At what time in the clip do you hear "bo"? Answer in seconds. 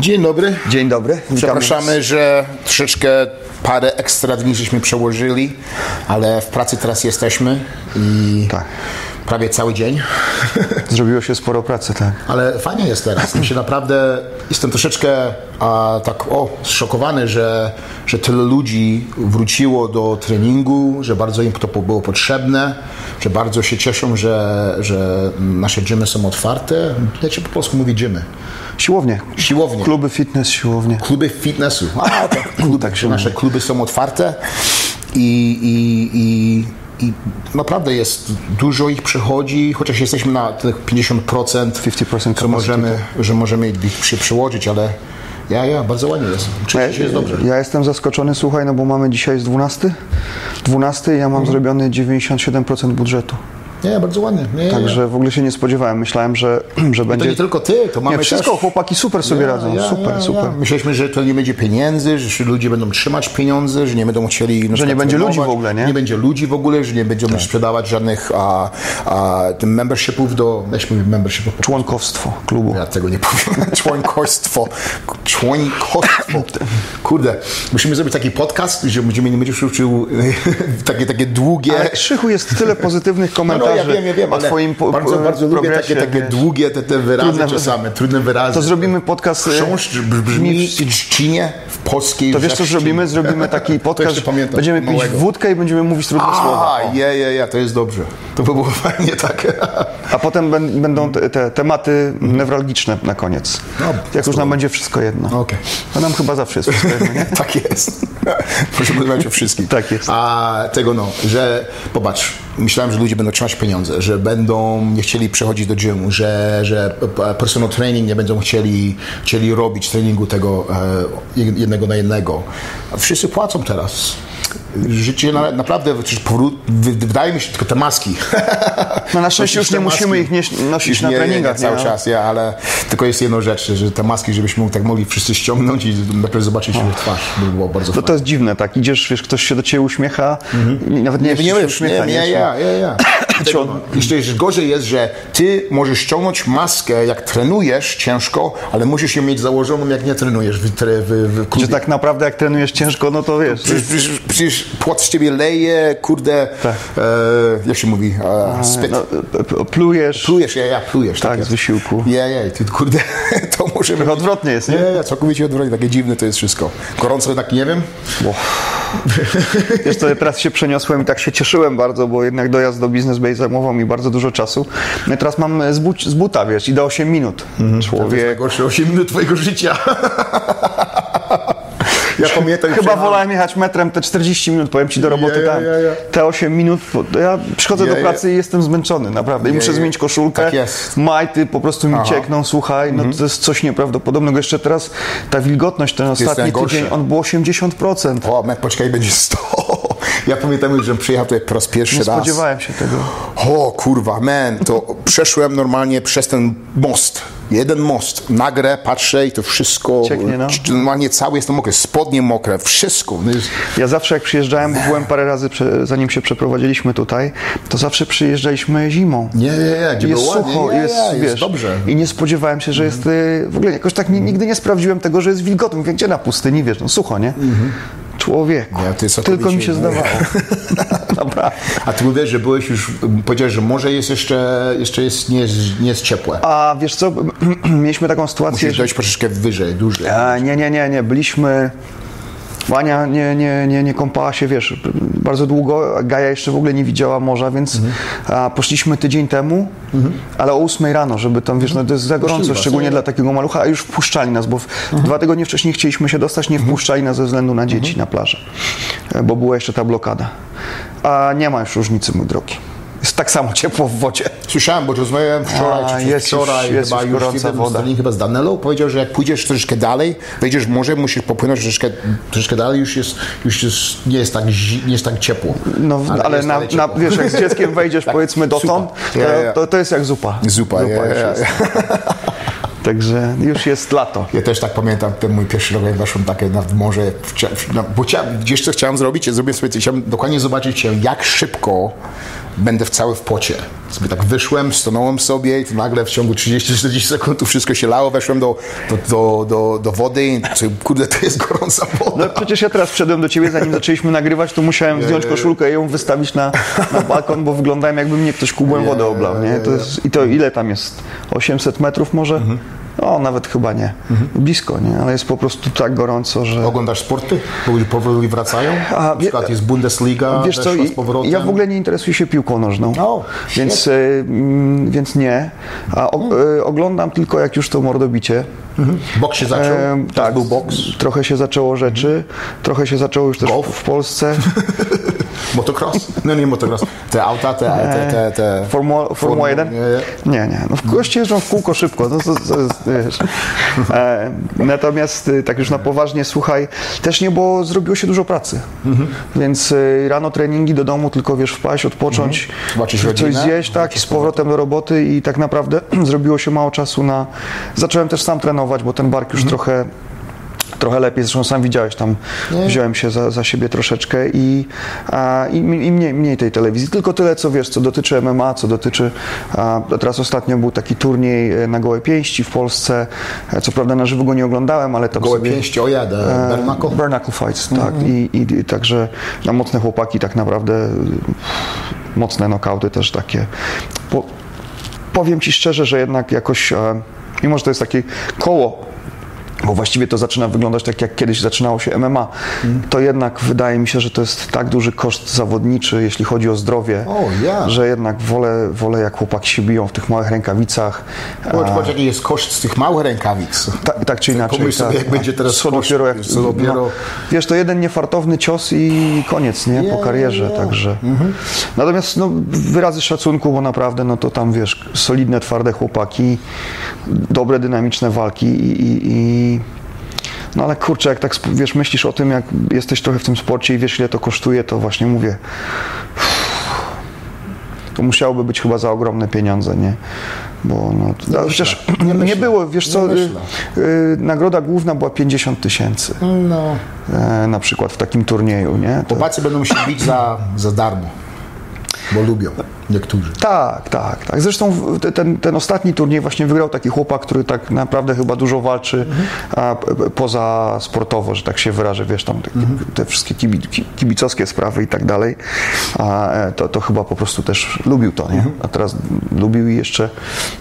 48.74-48.84, 172.08-172.24, 214.74-214.80, 254.46-254.58, 259.24-259.36, 264.86-264.92, 287.96-288.02, 307.44-307.54, 317.66-317.72, 347.30-347.64, 358.82-358.92, 389.64-389.74, 413.52-413.60, 430.64-430.92, 442.12-442.22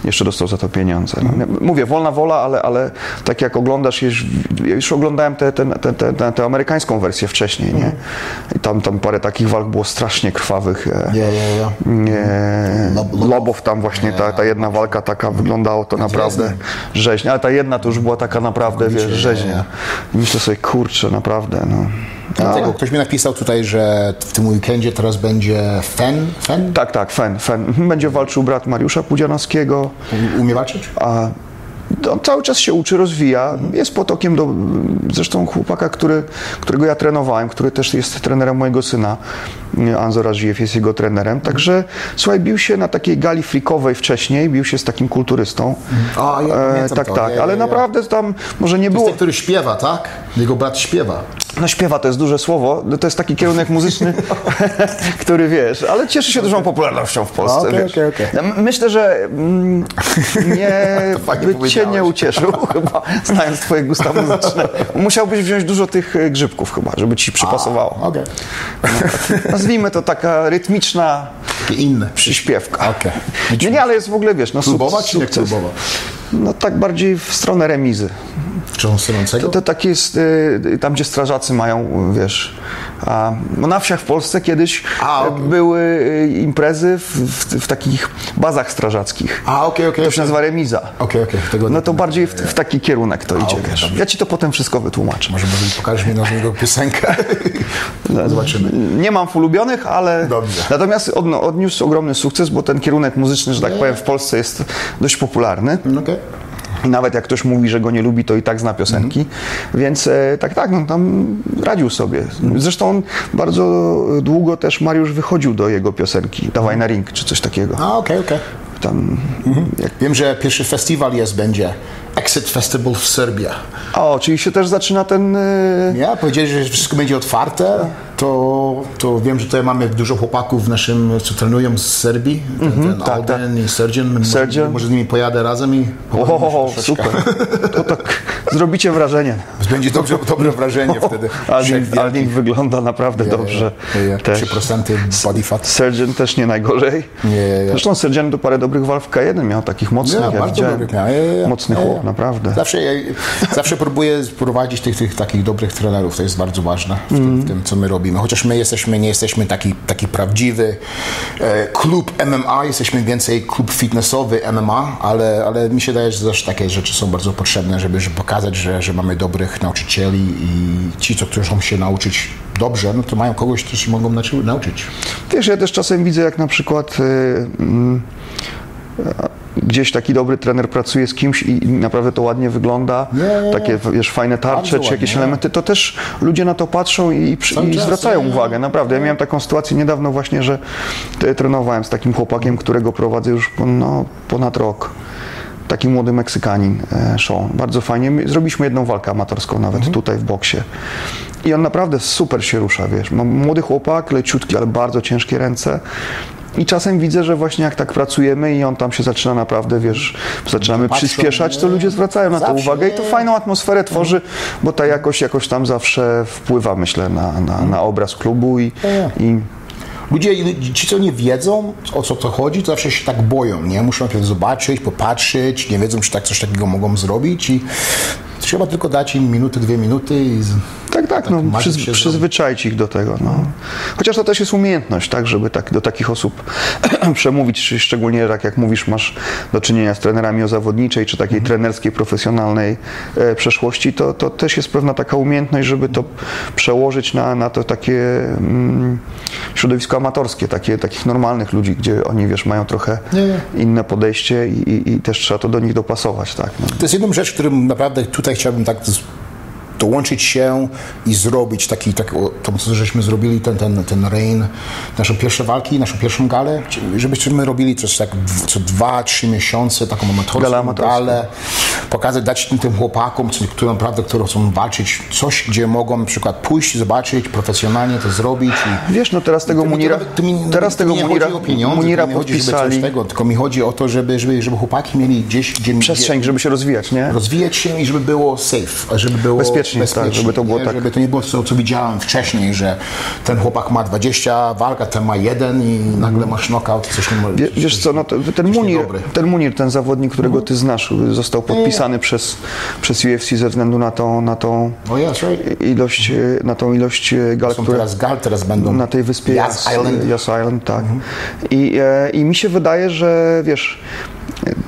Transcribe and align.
jeszcze 0.03 0.25
dostał 0.25 0.47
za 0.47 0.57
to 0.57 0.69
pieniądze. 0.69 1.21
No, 1.23 1.45
Mówię, 1.61 1.85
wolna 1.85 2.11
wola, 2.11 2.35
ale, 2.35 2.61
ale 2.61 2.91
tak 3.25 3.41
jak 3.41 3.57
oglądasz, 3.57 4.01
już, 4.01 4.25
ja 4.65 4.75
już 4.75 4.91
oglądałem 4.91 5.35
tę 5.35 5.51
te, 5.51 5.65
te, 5.65 5.93
te, 5.93 6.13
te, 6.13 6.31
tę 6.31 6.45
amerykańską 6.45 6.99
wersję 6.99 7.27
wcześniej, 7.27 7.73
nie? 7.73 7.91
I 8.55 8.59
tam, 8.59 8.81
tam 8.81 8.99
parę 8.99 9.19
takich 9.19 9.49
walk 9.49 9.67
było 9.67 9.83
strasznie 9.83 10.31
krwawych. 10.31 10.87
e, 10.87 11.11
Ja, 11.35 11.43
ja, 11.49 11.55
ja. 11.55 13.27
Lobow 13.27 13.61
tam 13.61 13.81
właśnie, 13.81 14.13
ta, 14.13 14.31
ta 14.33 14.43
jedna 14.43 14.69
walka 14.69 15.01
taka 15.01 15.31
wyglądało 15.31 15.85
to 15.85 15.97
naprawdę 15.97 16.53
rzeźnia, 16.93 17.31
ale 17.31 17.39
ta 17.39 17.49
jedna 17.49 17.79
to 17.79 17.89
już 17.89 17.99
była 17.99 18.17
taka 18.17 18.41
naprawdę, 18.41 18.89
wiesz, 18.89 19.03
rzeźnia. 19.03 19.63
I 20.13 20.17
myślę 20.17 20.39
sobie, 20.39 20.57
kurczę, 20.57 21.11
naprawdę, 21.11 21.65
no. 21.69 21.77
Dlatego 22.35 22.73
ktoś 22.73 22.91
mi 22.91 22.97
napisał 22.97 23.33
tutaj, 23.33 23.63
że 23.63 24.13
w 24.19 24.31
tym 24.33 24.47
weekendzie 24.47 24.91
teraz 24.91 25.17
będzie 25.17 25.63
Fen. 25.83 26.27
Fen? 26.41 26.73
Tak, 26.73 26.91
tak, 26.91 27.11
Fen, 27.11 27.39
Fen. 27.39 27.65
Mhm, 27.65 27.89
Będzie 27.89 28.09
walczył 28.09 28.43
brat 28.43 28.67
Mariusza 28.67 29.03
Pudzianowskiego, 29.03 29.89
Umie 30.39 30.55
walczyć? 30.55 30.89
a 30.95 31.27
on 32.11 32.19
cały 32.19 32.43
czas 32.43 32.57
się 32.57 32.73
uczy, 32.73 32.97
rozwija. 32.97 33.57
Jest 33.73 33.95
potokiem 33.95 34.35
do 34.35 34.47
zresztą 35.13 35.45
chłopaka, 35.45 35.89
który, 35.89 36.23
którego 36.61 36.85
ja 36.85 36.95
trenowałem, 36.95 37.49
który 37.49 37.71
też 37.71 37.93
jest 37.93 38.21
trenerem 38.21 38.57
mojego 38.57 38.81
syna. 38.81 39.17
Anzo 39.99 40.21
Razijew 40.23 40.59
jest 40.59 40.75
jego 40.75 40.93
trenerem. 40.93 41.41
Także 41.41 41.83
słuchaj, 42.15 42.39
bił 42.39 42.57
się 42.57 42.77
na 42.77 42.87
takiej 42.87 43.17
gali 43.17 43.43
frikowej 43.43 43.95
wcześniej, 43.95 44.49
bił 44.49 44.65
się 44.65 44.77
z 44.77 44.83
takim 44.83 45.09
kulturystą. 45.09 45.75
A, 46.17 46.39
ja 46.47 46.55
pamiętam 46.55 46.97
tak, 46.97 47.07
to. 47.07 47.13
tak, 47.13 47.29
Ja, 47.29 47.35
ja, 47.35 47.43
ale 47.43 47.53
ja. 47.53 47.59
naprawdę 47.59 48.03
tam 48.03 48.33
może 48.59 48.79
nie 48.79 48.85
To 48.87 48.91
jest 48.91 48.95
było. 48.95 49.07
ten, 49.07 49.15
który 49.15 49.33
śpiewa, 49.33 49.75
tak? 49.75 50.07
Jego 50.37 50.55
brat 50.55 50.77
śpiewa. 50.77 51.21
No 51.61 51.67
śpiewa 51.67 51.99
to 51.99 52.07
jest 52.07 52.19
duże 52.19 52.37
słowo, 52.39 52.83
no, 52.85 52.97
to 52.97 53.07
jest 53.07 53.17
taki 53.17 53.35
kierunek 53.35 53.69
muzyczny, 53.69 54.13
który 55.21 55.47
wiesz, 55.49 55.83
ale 55.83 56.07
cieszy 56.07 56.31
się 56.31 56.41
dużą 56.41 56.63
popularnością 56.63 57.25
w 57.25 57.31
Polsce. 57.31 57.67
Okej. 57.69 58.27
Ja 58.33 58.39
m- 58.39 58.53
Myślę, 58.57 58.89
że 58.89 59.15
mm, 59.23 59.85
nie, 60.57 60.71
fajnie 61.25 61.47
powiedziałeś. 61.83 61.95
nie 61.95 62.03
ucieszył, 62.03 62.51
chyba, 62.73 63.01
znając 63.23 63.59
twoje 63.59 63.83
gusta 63.83 64.13
muzyczne. 64.13 64.67
Musiałbyś 64.95 65.43
wziąć 65.43 65.63
dużo 65.63 65.87
tych 65.87 66.15
e, 66.15 66.29
grzybków 66.29 66.73
chyba, 66.73 66.91
żeby 66.97 67.15
ci 67.15 67.31
przypasowało. 67.31 67.99
Okej. 68.01 68.23
Nazwijmy 69.51 69.91
to 69.91 70.01
taka 70.01 70.49
rytmiczna 70.49 71.27
Takie 71.67 71.81
inne. 71.81 72.09
przyśpiewka. 72.15 72.89
Okej. 72.89 73.11
Nie, 73.61 73.71
nie, 73.71 73.81
ale 73.81 73.93
jest 73.93 74.09
w 74.09 74.13
ogóle, 74.13 74.35
wiesz, 74.35 74.53
no 74.53 74.61
Klubowa 74.61 74.97
suk- 74.97 75.05
czy 75.09 75.17
nie 75.17 75.25
klubowa? 75.25 75.69
No 76.33 76.53
tak 76.53 76.77
bardziej 76.79 77.17
w 77.19 77.33
stronę 77.33 77.67
remizy. 77.67 78.09
Cząsnącego? 78.77 79.49
To 79.49 79.61
takie 79.61 79.89
jest, 79.89 80.17
y, 80.17 80.77
tam 80.81 80.93
gdzie 80.93 81.03
strażacy 81.03 81.53
mają, 81.53 82.11
wiesz, 82.13 82.55
a, 83.01 83.31
no 83.57 83.67
na 83.67 83.79
wsiach 83.79 83.99
w 83.99 84.03
Polsce 84.03 84.41
kiedyś 84.41 84.83
A, 85.01 85.25
były 85.31 85.79
y, 85.79 86.39
imprezy 86.41 86.97
w, 86.97 87.17
w, 87.17 87.61
w 87.63 87.67
takich 87.67 88.09
bazach 88.37 88.71
strażackich. 88.71 89.43
A, 89.45 89.65
okej, 89.65 89.87
okej. 89.87 90.05
To 90.05 90.11
się 90.11 90.21
nazywa 90.21 90.41
remiza. 90.41 90.81
Okej, 90.99 91.23
okej. 91.23 91.39
Tego 91.51 91.69
No 91.69 91.81
to 91.81 91.93
bardziej 91.93 92.27
w, 92.27 92.33
w 92.33 92.53
taki 92.53 92.79
kierunek 92.79 93.25
to 93.25 93.37
idzie, 93.37 93.45
okej, 93.45 93.59
wiesz. 93.69 93.81
dobrze. 93.81 93.99
Ja 93.99 94.05
ci 94.05 94.17
to 94.17 94.25
potem 94.25 94.51
wszystko 94.51 94.79
wytłumaczę. 94.79 95.31
Może 95.31 95.47
może 95.47 95.75
pokażesz 95.77 96.07
mi 96.07 96.13
na 96.13 96.29
niego 96.29 96.51
piosenkę. 96.51 97.15
Zobaczymy. 98.27 98.69
Nie 98.73 99.11
mam 99.11 99.27
ulubionych, 99.33 99.87
ale 99.87 100.27
Dobrze. 100.29 100.63
natomiast 100.69 101.09
od, 101.09 101.25
odniósł 101.41 101.85
ogromny 101.85 102.15
sukces, 102.15 102.49
bo 102.49 102.63
ten 102.63 102.79
kierunek 102.79 103.15
muzyczny, 103.15 103.53
że 103.53 103.61
tak 103.61 103.73
powiem, 103.73 103.95
w 103.95 104.01
Polsce 104.01 104.37
jest 104.37 104.63
dość 105.01 105.17
popularny. 105.17 105.77
Okej. 105.99 106.15
Nawet 106.83 107.13
jak 107.13 107.23
ktoś 107.23 107.43
mówi, 107.45 107.69
że 107.69 107.79
go 107.79 107.91
nie 107.91 108.01
lubi, 108.01 108.25
to 108.25 108.35
i 108.35 108.43
tak 108.43 108.59
zna 108.59 108.73
piosenki. 108.73 109.25
Więc 109.73 110.07
e, 110.07 110.37
tak, 110.39 110.53
tak, 110.53 110.71
no 110.71 110.85
tam 110.85 111.25
radził 111.63 111.89
sobie. 111.89 112.23
Zresztą 112.55 112.89
on 112.89 113.01
bardzo 113.33 113.95
długo 114.21 114.57
też 114.57 114.81
Mariusz 114.81 115.11
wychodził 115.11 115.53
do 115.53 115.69
jego 115.69 115.93
piosenki, 115.93 116.49
Dawaj 116.53 116.77
na 116.77 116.87
ring, 116.87 117.11
czy 117.11 117.25
coś 117.25 117.41
takiego. 117.41 117.75
A, 117.79 117.97
okej, 117.97 118.19
okej. 118.19 118.37
Tam, 118.81 119.17
jak, 119.79 119.91
Wiem, 120.01 120.15
że 120.15 120.35
pierwszy 120.35 120.63
festiwal 120.63 121.13
jest, 121.13 121.35
będzie 121.35 121.73
Exit 122.15 122.49
Festival 122.49 122.93
w 122.93 123.07
Serbii. 123.07 123.45
O, 123.93 124.19
czyli 124.21 124.37
się 124.37 124.51
też 124.51 124.67
zaczyna 124.67 125.03
ten... 125.03 125.35
y, 125.35 125.93
Ja 125.97 126.15
powiedzieli, 126.15 126.47
że 126.47 126.63
wszystko 126.63 126.95
będzie 126.95 127.17
otwarte, 127.17 127.79
to, 128.17 128.81
to 128.97 129.19
wiem, 129.21 129.39
że 129.39 129.45
tutaj 129.45 129.63
mamy 129.63 129.89
dużo 129.89 130.15
chłopaków 130.15 130.65
w 130.65 130.69
naszym, 130.69 131.11
co 131.23 131.33
trenują 131.33 131.77
z 131.77 131.97
Serbii, 131.97 132.41
ten, 132.59 132.71
ten 132.71 132.99
tak, 132.99 133.09
Alden 133.09 133.65
i 133.65 133.69
Sergian. 133.69 134.13
Może- 134.13 134.25
Sergian. 134.25 134.71
Może 134.71 134.87
z 134.87 134.89
nimi 134.89 135.05
pojadę 135.05 135.43
razem 135.43 135.75
i 135.75 135.87
O, 136.11 136.71
super. 136.77 137.05
To 137.75 137.83
tak 137.83 138.21
zrobicie 138.51 138.91
wrażenie. 138.91 139.35
Będzie 139.71 139.91
dobrze, 139.91 140.17
dobre 140.29 140.51
wrażenie 140.51 140.99
wtedy. 141.01 141.29
Alding 141.97 142.29
wygląda 142.29 142.81
naprawdę 142.81 143.25
dobrze. 143.25 143.71
Ja, 143.95 144.01
ja, 144.01 144.17
Też. 144.17 144.43
3% 144.43 144.93
body 145.23 145.43
fat. 145.43 145.77
Też 146.17 146.37
nie 146.37 146.47
najgorzej. 146.47 147.03
Nie, 147.23 147.29
nie. 147.31 147.69
Zresztą 147.69 147.95
Surgeon 147.95 148.31
to 148.31 148.37
parę 148.37 148.57
dobrych 148.57 148.85
walk 148.85 149.03
w 149.03 149.09
K1 149.09 149.43
miał, 149.43 149.61
takich 149.61 149.91
mocnych, 149.91 150.21
Ja, 150.21 150.31
bardzo 150.31 150.55
widziałem. 150.55 150.79
dobry 150.79 150.95
miał. 150.97 151.49
Mocny 151.49 151.75
chłop, 151.75 152.03
naprawdę. 152.03 152.53
Zawsze, 152.55 152.77
zawsze 153.55 153.77
próbuję 153.77 154.21
prowadzić 154.39 154.81
tych, 154.81 154.97
tych 154.97 155.15
takich 155.15 155.43
dobrych 155.43 155.73
trenerów, 155.73 156.17
to 156.17 156.23
jest 156.23 156.37
bardzo 156.37 156.61
ważne 156.61 156.95
w, 157.05 157.13
tym, 157.13 157.41
w 157.41 157.47
tym, 157.47 157.61
co 157.63 157.75
my 157.75 157.87
robimy. 157.87 158.04
Chociaż 158.13 158.45
my 158.45 158.57
jesteśmy, 158.57 158.99
nie 158.99 159.07
jesteśmy 159.07 159.45
taki, 159.45 159.75
taki 159.87 160.07
prawdziwy 160.07 160.77
e, 161.39 161.67
klub 161.67 162.11
MMA, 162.25 162.65
jesteśmy 162.65 163.03
więcej 163.03 163.41
klub 163.41 163.71
fitnessowy 163.71 164.41
MMA, 164.53 164.97
ale, 165.01 165.43
ale 165.47 165.69
mi 165.69 165.81
się 165.81 165.93
daje, 165.93 166.11
że 166.11 166.25
też 166.27 166.43
takie 166.43 166.69
rzeczy 166.69 166.93
są 166.93 167.07
bardzo 167.07 167.33
potrzebne, 167.33 167.79
żeby, 167.79 167.99
żeby 167.99 168.15
pokazać, 168.15 168.55
że, 168.55 168.81
że 168.81 168.93
mamy 168.93 169.15
dobrych 169.15 169.61
nauczycieli 169.61 170.33
i 170.39 170.99
ci, 170.99 171.15
co 171.15 171.25
chcą 171.25 171.61
się 171.61 171.77
nauczyć 171.77 172.29
dobrze, 172.59 172.93
no 172.93 173.03
to 173.03 173.15
mają 173.15 173.33
kogoś, 173.33 173.63
kto 173.63 173.75
się 173.75 173.91
mogą 173.91 174.09
nauczy- 174.09 174.43
nauczyć. 174.43 174.85
Wiesz, 175.31 175.47
ja 175.47 175.57
też 175.57 175.71
czasem 175.71 176.03
widzę, 176.03 176.21
jak 176.21 176.37
na 176.37 176.47
przykład 176.47 176.97
y, 176.99 177.03
mm, 177.59 178.01
y, 178.99 179.34
gdzieś 179.57 179.91
taki 179.91 180.13
dobry 180.13 180.37
trener 180.37 180.69
pracuje 180.69 181.07
z 181.07 181.13
kimś 181.13 181.43
i 181.43 181.67
naprawdę 181.67 182.11
to 182.11 182.21
ładnie 182.21 182.49
wygląda, 182.49 183.07
Nie, 183.13 183.51
takie 183.51 183.79
wiesz, 183.91 184.11
fajne 184.11 184.37
tarcze 184.37 184.79
czy 184.79 184.91
jakieś 184.91 185.09
ładnie, 185.09 185.21
elementy, 185.21 185.49
to 185.49 185.61
też 185.61 185.97
ludzie 186.21 186.45
na 186.45 186.53
to 186.53 186.67
patrzą 186.67 187.11
i, 187.11 187.29
i 187.29 187.37
czas, 187.37 187.65
zwracają 187.83 188.23
nie, 188.23 188.29
uwagę, 188.29 188.59
naprawdę. 188.59 188.95
Ja 188.95 189.01
miałem 189.01 189.17
taką 189.17 189.39
sytuację 189.39 189.77
niedawno 189.77 190.11
właśnie, 190.11 190.43
że 190.43 190.59
trenowałem 191.37 191.83
z 191.83 191.89
takim 191.89 192.13
chłopakiem, 192.13 192.57
którego 192.57 192.91
prowadzę 192.91 193.31
już 193.31 193.51
no, 193.65 194.05
ponad 194.27 194.57
rok. 194.57 194.91
Taki 195.67 195.89
młody 195.89 196.13
Meksykanin, 196.13 196.81
e, 196.91 197.15
Sean. 197.27 197.49
Bardzo 197.53 197.81
fajnie. 197.81 198.11
My 198.11 198.27
Zrobiliśmy 198.27 198.65
jedną 198.65 198.85
walkę 198.85 199.11
amatorską 199.11 199.59
nawet 199.59 199.75
Mhm. 199.75 199.93
tutaj 199.93 200.17
w 200.17 200.23
boksie. 200.23 200.57
I 201.45 201.53
on 201.53 201.61
naprawdę 201.61 201.99
super 201.99 202.45
się 202.45 202.59
rusza, 202.59 202.87
wiesz. 202.87 203.11
Ma 203.11 203.23
młody 203.23 203.61
chłopak, 203.61 204.11
leciutki, 204.11 204.57
ale 204.57 204.67
bardzo 204.67 205.01
ciężkie 205.01 205.37
ręce. 205.37 205.79
I 206.57 206.65
czasem 206.65 206.99
widzę, 206.99 207.23
że 207.23 207.35
właśnie 207.35 207.63
jak 207.63 207.75
tak 207.75 207.93
pracujemy 207.93 208.55
i 208.55 208.63
on 208.63 208.75
tam 208.75 208.91
się 208.91 209.03
zaczyna 209.03 209.33
naprawdę, 209.33 209.79
wiesz, 209.79 210.13
zaczynamy 210.49 210.89
Patrzą, 210.89 211.07
przyspieszać, 211.07 211.57
to 211.57 211.67
ludzie 211.67 211.91
zwracają 211.91 212.29
na 212.29 212.39
to 212.39 212.45
Zawsze, 212.45 212.63
uwagę 212.63 212.87
i 212.89 212.91
to 212.91 213.03
fajną 213.03 213.35
atmosferę 213.35 213.83
tworzy, 213.83 214.21
bo 214.63 214.73
ta 214.73 214.85
jakość 214.85 215.21
jakoś 215.21 215.47
tam 215.47 215.65
zawsze 215.65 216.25
wpływa, 216.27 216.75
myślę, 216.75 217.09
na, 217.09 217.41
na, 217.41 217.61
na 217.61 217.81
obraz 217.81 218.15
klubu 218.15 218.59
i, 218.59 218.71
i 219.19 219.39
Ludzie, 220.11 220.55
ci 220.73 220.87
co 220.87 220.97
nie 220.97 221.11
wiedzą 221.11 221.73
o 221.93 222.01
co 222.01 222.15
to 222.15 222.29
chodzi, 222.29 222.63
to 222.63 222.71
zawsze 222.71 222.91
się 222.91 223.05
tak 223.05 223.21
boją, 223.21 223.63
nie? 223.63 223.81
Muszą 223.81 224.05
najpierw 224.05 224.25
zobaczyć, 224.25 224.79
popatrzeć, 224.79 225.69
nie 225.69 225.79
wiedzą, 225.79 225.99
czy 225.99 226.11
tak 226.11 226.23
coś 226.23 226.39
takiego 226.39 226.65
mogą 226.65 226.97
zrobić 226.97 227.49
i 227.49 227.63
trzeba 228.39 228.67
tylko 228.67 228.89
dać 228.89 229.15
im 229.15 229.31
minutę, 229.31 229.59
dwie 229.59 229.77
minuty 229.77 230.23
i... 230.23 230.41
z- 230.95 231.07
Tak, 231.07 231.07
tak, 231.07 231.29
no, 231.29 231.59
przyz, 231.59 231.77
przyzwyczaić 231.91 232.65
ich 232.65 232.75
do 232.75 232.87
tego. 232.87 233.17
No. 233.21 233.43
Chociaż 233.97 234.15
to 234.15 234.23
też 234.23 234.39
jest 234.39 234.53
umiejętność, 234.53 235.09
tak, 235.09 235.27
żeby 235.27 235.49
tak, 235.49 235.73
do 235.73 235.81
takich 235.81 236.09
osób 236.09 236.43
przemówić, 237.13 237.73
szczególnie 237.77 238.27
tak 238.27 238.43
jak 238.43 238.57
mówisz, 238.57 238.87
masz 238.87 239.15
do 239.53 239.61
czynienia 239.61 239.95
z 239.95 239.99
trenerami 239.99 240.43
o 240.43 240.47
zawodniczej, 240.47 241.05
czy 241.05 241.17
takiej 241.17 241.41
trenerskiej, 241.41 241.91
profesjonalnej 241.91 242.77
e, 243.17 243.35
przeszłości, 243.35 243.93
to, 243.93 244.13
to 244.13 244.29
też 244.29 244.57
jest 244.57 244.71
pewna 244.71 244.93
taka 244.93 245.17
umiejętność, 245.17 245.67
żeby 245.67 245.89
to 245.89 246.03
przełożyć 246.55 247.13
na, 247.13 247.35
na 247.35 247.49
to 247.49 247.63
takie 247.63 248.19
mm, 248.37 248.99
środowisko 249.55 249.97
amatorskie, 249.97 250.47
takie, 250.47 250.77
takich 250.77 251.05
normalnych 251.05 251.53
ludzi, 251.53 251.75
gdzie 251.75 252.03
oni, 252.03 252.27
wiesz, 252.27 252.45
mają 252.45 252.65
trochę 252.65 252.97
Nie. 253.13 253.61
inne 253.61 253.83
podejście 253.83 254.47
i, 254.47 254.69
i, 254.69 254.91
i 254.93 255.01
też 255.01 255.19
trzeba 255.19 255.37
to 255.37 255.49
do 255.49 255.59
nich 255.59 255.73
dopasować, 255.73 256.35
tak. 256.35 256.49
No. 256.59 256.67
To 256.67 256.81
jest 256.81 256.93
jedną 256.93 257.13
rzecz, 257.13 257.33
którą 257.33 257.51
naprawdę 257.51 258.03
tutaj 258.03 258.35
chciałbym 258.35 258.65
tak 258.65 258.77
dołączyć 259.79 260.21
się 260.23 260.67
i 261.05 261.13
zrobić 261.13 261.67
taki, 261.67 261.93
tak, 261.93 262.13
o, 262.13 262.31
to 262.43 262.51
co 262.57 262.75
żeśmy 262.75 263.01
zrobili, 263.01 263.41
ten, 263.41 263.57
ten, 263.57 263.83
ten 263.83 264.05
Rain, 264.05 264.47
nasze 264.97 265.13
pierwsze 265.13 265.43
walki, 265.43 265.79
naszą 265.79 265.97
pierwszą 265.97 266.27
galę, 266.27 266.61
żebyśmy 266.95 267.45
robili 267.45 267.75
coś 267.75 267.97
tak 267.97 268.09
co 268.47 268.59
dwa, 268.59 269.03
trzy 269.03 269.27
miesiące, 269.27 269.87
taką 269.87 270.09
amatorską 270.09 270.39
Galę 270.75 271.27
pokazać, 271.89 272.23
dać 272.23 272.45
tym, 272.45 272.59
tym 272.59 272.73
chłopakom, 272.73 273.29
którzy 273.29 273.65
naprawdę, 273.65 274.03
którzy 274.03 274.25
chcą 274.25 274.51
walczyć, 274.51 275.01
coś, 275.11 275.45
gdzie 275.49 275.67
mogą 275.67 275.97
na 275.97 276.05
przykład 276.05 276.35
pójść, 276.35 276.77
zobaczyć, 276.77 277.29
profesjonalnie 277.29 277.97
to 277.97 278.09
zrobić 278.09 278.53
i 278.89 278.93
Wiesz, 278.93 279.11
no 279.11 279.21
teraz 279.21 279.45
tego 279.45 279.59
to 279.61 279.65
to 279.65 279.69
Munira, 279.69 279.97
nawet- 279.97 280.15
to 280.15 280.23
mi- 280.23 280.45
teraz 280.51 280.75
to 280.75 280.77
tego 280.83 280.95
Munira, 280.95 281.27
pieniądze, 281.47 281.75
Munira 281.75 282.07
to 282.07 282.13
podpisali. 282.13 282.81
tego, 282.81 283.05
tylko 283.05 283.25
mi 283.25 283.35
chodzi 283.35 283.63
o 283.63 283.71
to, 283.71 283.87
żeby, 283.87 284.19
żeby, 284.19 284.41
żeby 284.41 284.57
chłopaki 284.57 284.97
mieli 284.97 285.21
gdzieś, 285.23 285.53
gdzie 285.53 285.79
przestrzeń, 285.79 286.23
żeby 286.23 286.39
się 286.39 286.49
rozwijać, 286.49 286.91
nie? 286.91 287.11
rozwijać 287.11 287.55
się 287.55 287.81
i 287.81 287.85
żeby 287.85 287.99
było 287.99 288.37
safe, 288.37 288.97
żeby 288.99 289.17
było 289.17 289.37
Bezpiecznie, 289.39 289.64
tak, 289.95 290.13
żeby 290.13 290.33
to 290.33 290.43
było 290.43 290.59
nie? 290.59 290.65
tak. 290.65 290.75
Żeby 290.75 290.91
to 290.91 290.99
nie 290.99 291.07
było 291.07 291.21
co, 291.21 291.43
co 291.43 291.55
widziałem 291.55 291.99
wcześniej, 291.99 292.53
że 292.53 292.77
ten 293.25 293.37
chłopak 293.37 293.71
ma 293.71 293.83
20 293.83 294.53
walk, 294.53 294.81
a 294.81 294.85
ten 294.85 295.05
ma 295.05 295.15
jeden 295.15 295.61
i 295.63 295.79
nagle 295.97 296.25
masz 296.25 296.47
knockout 296.47 296.87
i 296.91 296.93
coś 296.93 297.11
nie. 297.11 297.17
Wie, 297.35 297.49
wiesz 297.61 297.77
co, 297.77 297.93
no 297.93 298.03
to, 298.03 298.15
ten, 298.35 298.51
Munir, 298.51 298.85
ten 299.13 299.27
Munir, 299.27 299.55
ten 299.55 299.69
zawodnik, 299.69 300.11
którego 300.13 300.41
ty 300.41 300.55
znasz, 300.55 300.93
został 301.11 301.41
podpisany 301.41 301.99
przez, 301.99 302.37
przez 302.81 303.05
UFC 303.05 303.29
ze 303.29 303.49
względu 303.49 303.79
na 303.79 303.91
tą, 303.91 304.21
na 304.21 304.35
tą 304.35 304.71
Oh 304.89 304.99
yes, 304.99 305.21
right. 305.21 305.61
ilość, 305.61 306.11
e, 306.11 306.15
na 306.43 306.55
tą 306.55 306.73
ilość 306.73 307.13
e, 307.13 307.37
gal, 307.37 307.55
Są 307.55 307.63
które 307.63 307.77
teraz 307.77 307.97
gal, 307.97 308.19
teraz 308.19 308.43
będą 308.43 308.73
na 308.73 308.87
tej 308.87 309.03
wyspie 309.03 309.33
Yas 309.33 309.69
Island. 309.73 310.03
Yas 310.09 310.21
Island 310.21 310.63
tak. 310.63 310.85
I, 311.51 311.77
e, 311.79 312.09
I 312.09 312.23
mi 312.23 312.35
się 312.35 312.49
wydaje, 312.49 312.89
że 312.89 313.41
wiesz, 313.45 313.79